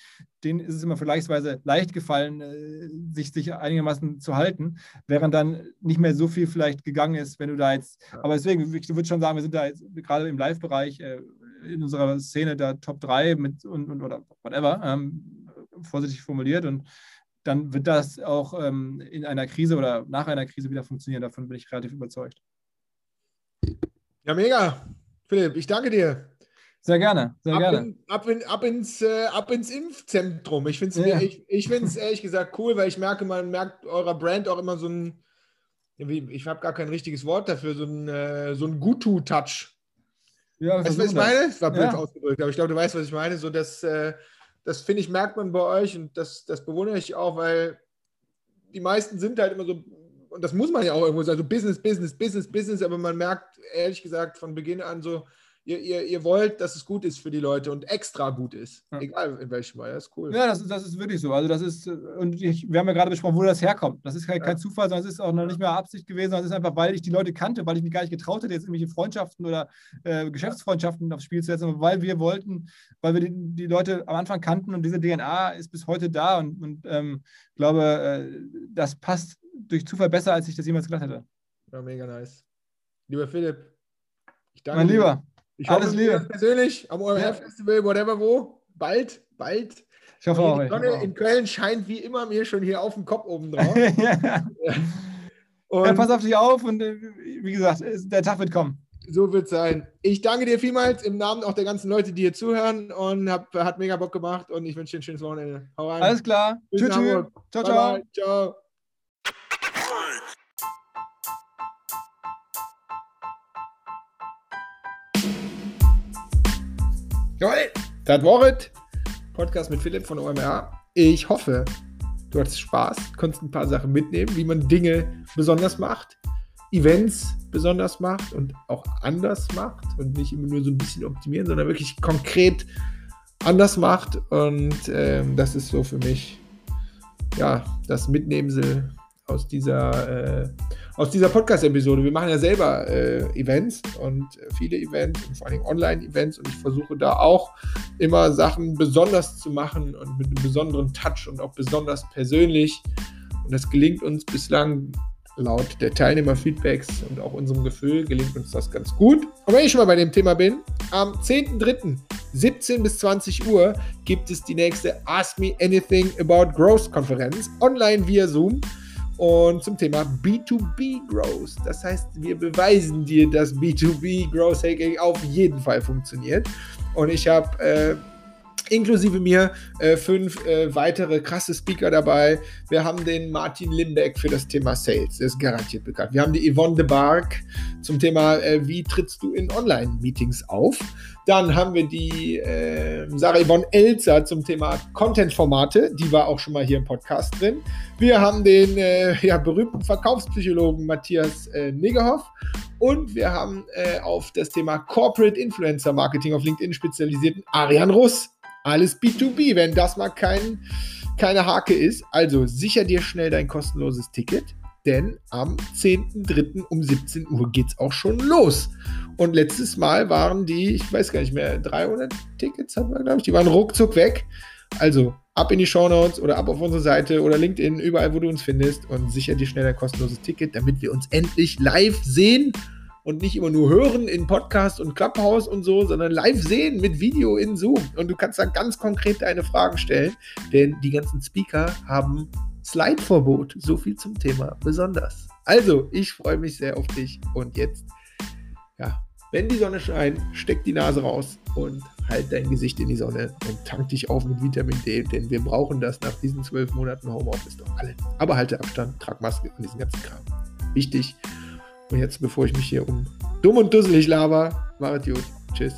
[0.44, 5.62] denen ist es immer vergleichsweise leicht gefallen, äh, sich, sich einigermaßen zu halten, während dann
[5.82, 8.02] nicht mehr so viel vielleicht gegangen ist, wenn du da jetzt.
[8.24, 11.20] Aber deswegen, ich würde schon sagen, wir sind da jetzt gerade im Live-Bereich äh,
[11.72, 15.48] in unserer Szene der Top 3 mit und, und oder whatever, ähm,
[15.84, 16.88] vorsichtig formuliert und
[17.48, 21.22] dann wird das auch ähm, in einer Krise oder nach einer Krise wieder funktionieren.
[21.22, 22.42] Davon bin ich relativ überzeugt.
[24.24, 24.86] Ja, mega.
[25.28, 26.30] Philipp, ich danke dir.
[26.82, 27.78] Sehr gerne, sehr ab gerne.
[27.80, 30.68] In, ab, in, ab, ins, äh, ab ins Impfzentrum.
[30.68, 31.20] Ich finde es ja.
[31.20, 34.88] ich, ich ehrlich gesagt cool, weil ich merke, man merkt eurer Brand auch immer so
[34.88, 35.24] ein,
[35.98, 39.76] ich habe gar kein richtiges Wort dafür, so ein, äh, so ein Gutu-Touch.
[40.60, 41.48] Ja, weißt du, was ich meine?
[41.48, 41.94] Das war blöd ja.
[41.94, 43.38] ausgedrückt, aber ich glaube, du weißt, was ich meine.
[43.38, 44.14] So, dass, äh,
[44.68, 47.80] das finde ich, merkt man bei euch und das, das bewundere ich auch, weil
[48.74, 49.82] die meisten sind halt immer so,
[50.28, 53.16] und das muss man ja auch irgendwo sagen, so Business, Business, Business, Business, aber man
[53.16, 55.26] merkt ehrlich gesagt von Beginn an so,
[55.68, 58.86] ihr, ihr, ihr wollt, dass es gut ist für die Leute und extra gut ist.
[58.90, 59.02] Ja.
[59.02, 59.94] Egal in welchem Fall.
[59.94, 60.34] Das ist cool.
[60.34, 61.34] Ja, das, das ist wirklich so.
[61.34, 64.00] Also das ist, und ich, wir haben ja gerade besprochen, wo das herkommt.
[64.06, 64.46] Das ist kein, ja.
[64.46, 66.76] kein Zufall, sondern es ist auch noch nicht mehr Absicht gewesen, sondern es ist einfach,
[66.78, 69.46] weil ich die Leute kannte, weil ich mich gar nicht getraut hätte, jetzt irgendwelche Freundschaften
[69.46, 69.68] oder
[70.06, 72.70] äh, Geschäftsfreundschaften aufs Spiel zu setzen, aber weil wir wollten,
[73.02, 76.40] weil wir die, die, Leute am Anfang kannten und diese DNA ist bis heute da
[76.40, 77.24] und, und ähm,
[77.58, 78.40] glaube, äh,
[78.70, 81.26] das passt durch Zufall besser, als ich das jemals gedacht hätte.
[81.74, 82.46] Ja, mega nice.
[83.10, 83.58] Lieber Philipp,
[84.54, 84.94] ich danke Mein dir.
[84.94, 85.24] Lieber.
[85.58, 86.20] Ich Alles hoffe, Liebe.
[86.30, 87.34] persönlich am OMR ja.
[87.34, 88.62] Festival, whatever wo.
[88.76, 89.84] Bald, bald.
[90.22, 90.62] Ich hoffe auch.
[90.62, 93.76] Die Sonne in Köln scheint wie immer mir schon hier auf dem Kopf oben drauf.
[93.98, 94.44] ja.
[95.72, 96.96] ja, pass auf dich auf und äh,
[97.42, 98.78] wie gesagt, der Tag wird kommen.
[99.10, 99.88] So wird es sein.
[100.02, 103.54] Ich danke dir vielmals im Namen auch der ganzen Leute, die hier zuhören und hab,
[103.54, 105.70] hat mega Bock gemacht und ich wünsche dir ein schönes Wochenende.
[105.78, 106.04] Hau rein.
[106.04, 106.58] Alles klar.
[106.76, 106.90] Tschüss.
[106.90, 108.00] Ciao, ciao.
[108.14, 108.56] ciao.
[117.40, 117.72] Jawohl,
[118.04, 118.72] das war es.
[119.34, 120.72] Podcast mit Philipp von OMR.
[120.96, 121.66] Ich hoffe,
[122.32, 126.18] du hattest Spaß, konntest ein paar Sachen mitnehmen, wie man Dinge besonders macht,
[126.72, 131.46] Events besonders macht und auch anders macht und nicht immer nur so ein bisschen optimieren,
[131.46, 132.66] sondern wirklich konkret
[133.46, 134.20] anders macht.
[134.32, 136.40] Und ähm, das ist so für mich
[137.38, 138.90] ja das Mitnehmsel
[139.28, 140.50] aus dieser, äh,
[141.14, 142.04] dieser Podcast-Episode.
[142.04, 144.26] Wir machen ja selber äh, Events und
[144.58, 147.52] viele Events und vor allem Online-Events und ich versuche da auch
[148.00, 152.82] immer Sachen besonders zu machen und mit einem besonderen Touch und auch besonders persönlich.
[153.44, 154.92] Und das gelingt uns bislang
[155.36, 159.24] laut der Teilnehmerfeedbacks und auch unserem Gefühl gelingt uns das ganz gut.
[159.46, 160.62] Und wenn ich schon mal bei dem Thema bin,
[160.92, 161.98] am 10.3.
[162.34, 163.74] 17 bis 20 Uhr
[164.06, 168.62] gibt es die nächste Ask Me Anything About Growth Konferenz online via Zoom
[169.18, 171.56] und zum Thema B2B Growth.
[171.66, 176.48] Das heißt, wir beweisen dir, dass B2B Growth Hacking auf jeden Fall funktioniert.
[176.94, 177.96] Und ich habe äh,
[178.70, 182.40] inklusive mir äh, fünf äh, weitere krasse Speaker dabei.
[182.70, 186.14] Wir haben den Martin Limbeck für das Thema Sales, der ist garantiert bekannt.
[186.14, 187.42] Wir haben die Yvonne de Barg
[187.82, 190.78] zum Thema, äh, wie trittst du in Online-Meetings auf.
[191.28, 195.94] Dann haben wir die äh, Sarah Yvonne Elzer zum Thema Content-Formate.
[196.00, 197.62] Die war auch schon mal hier im Podcast drin.
[198.00, 202.24] Wir haben den äh, ja, berühmten Verkaufspsychologen Matthias äh, Negerhoff.
[202.80, 208.30] Und wir haben äh, auf das Thema Corporate Influencer Marketing auf LinkedIn spezialisierten Arian Russ.
[208.68, 210.60] Alles B2B, wenn das mal kein,
[211.18, 212.04] keine Hake ist.
[212.12, 214.44] Also sicher dir schnell dein kostenloses Ticket
[214.88, 216.64] denn am 10.3.
[216.70, 218.70] um 17 Uhr geht es auch schon los.
[219.18, 223.18] Und letztes Mal waren die, ich weiß gar nicht mehr, 300 Tickets hatten wir, glaube
[223.18, 224.26] ich, die waren ruckzuck weg.
[224.80, 228.30] Also ab in die Shownotes oder ab auf unsere Seite oder LinkedIn, überall, wo du
[228.30, 232.54] uns findest und sicher dir schnell ein kostenloses Ticket, damit wir uns endlich live sehen
[233.08, 237.00] und nicht immer nur hören in Podcast und Clubhouse und so, sondern live sehen mit
[237.00, 237.80] Video in Zoom.
[237.96, 240.14] Und du kannst da ganz konkret deine Fragen stellen,
[240.52, 242.28] denn die ganzen Speaker haben
[242.66, 243.56] Slide-Verbot.
[243.60, 245.30] So viel zum Thema besonders.
[245.46, 247.86] Also, ich freue mich sehr auf dich und jetzt,
[248.78, 249.02] ja,
[249.32, 253.34] wenn die Sonne scheint, steck die Nase raus und halt dein Gesicht in die Sonne
[253.48, 257.10] und tank dich auf mit Vitamin D, denn wir brauchen das nach diesen zwölf Monaten
[257.10, 257.96] Homeoffice doch alle.
[258.18, 260.20] Aber halte Abstand, trag Maske und diesen ganzen Kram.
[260.74, 261.16] Wichtig.
[261.92, 263.06] Und jetzt, bevor ich mich hier um
[263.42, 265.24] dumm und dusselig laber, macht gut.
[265.54, 265.74] Tschüss.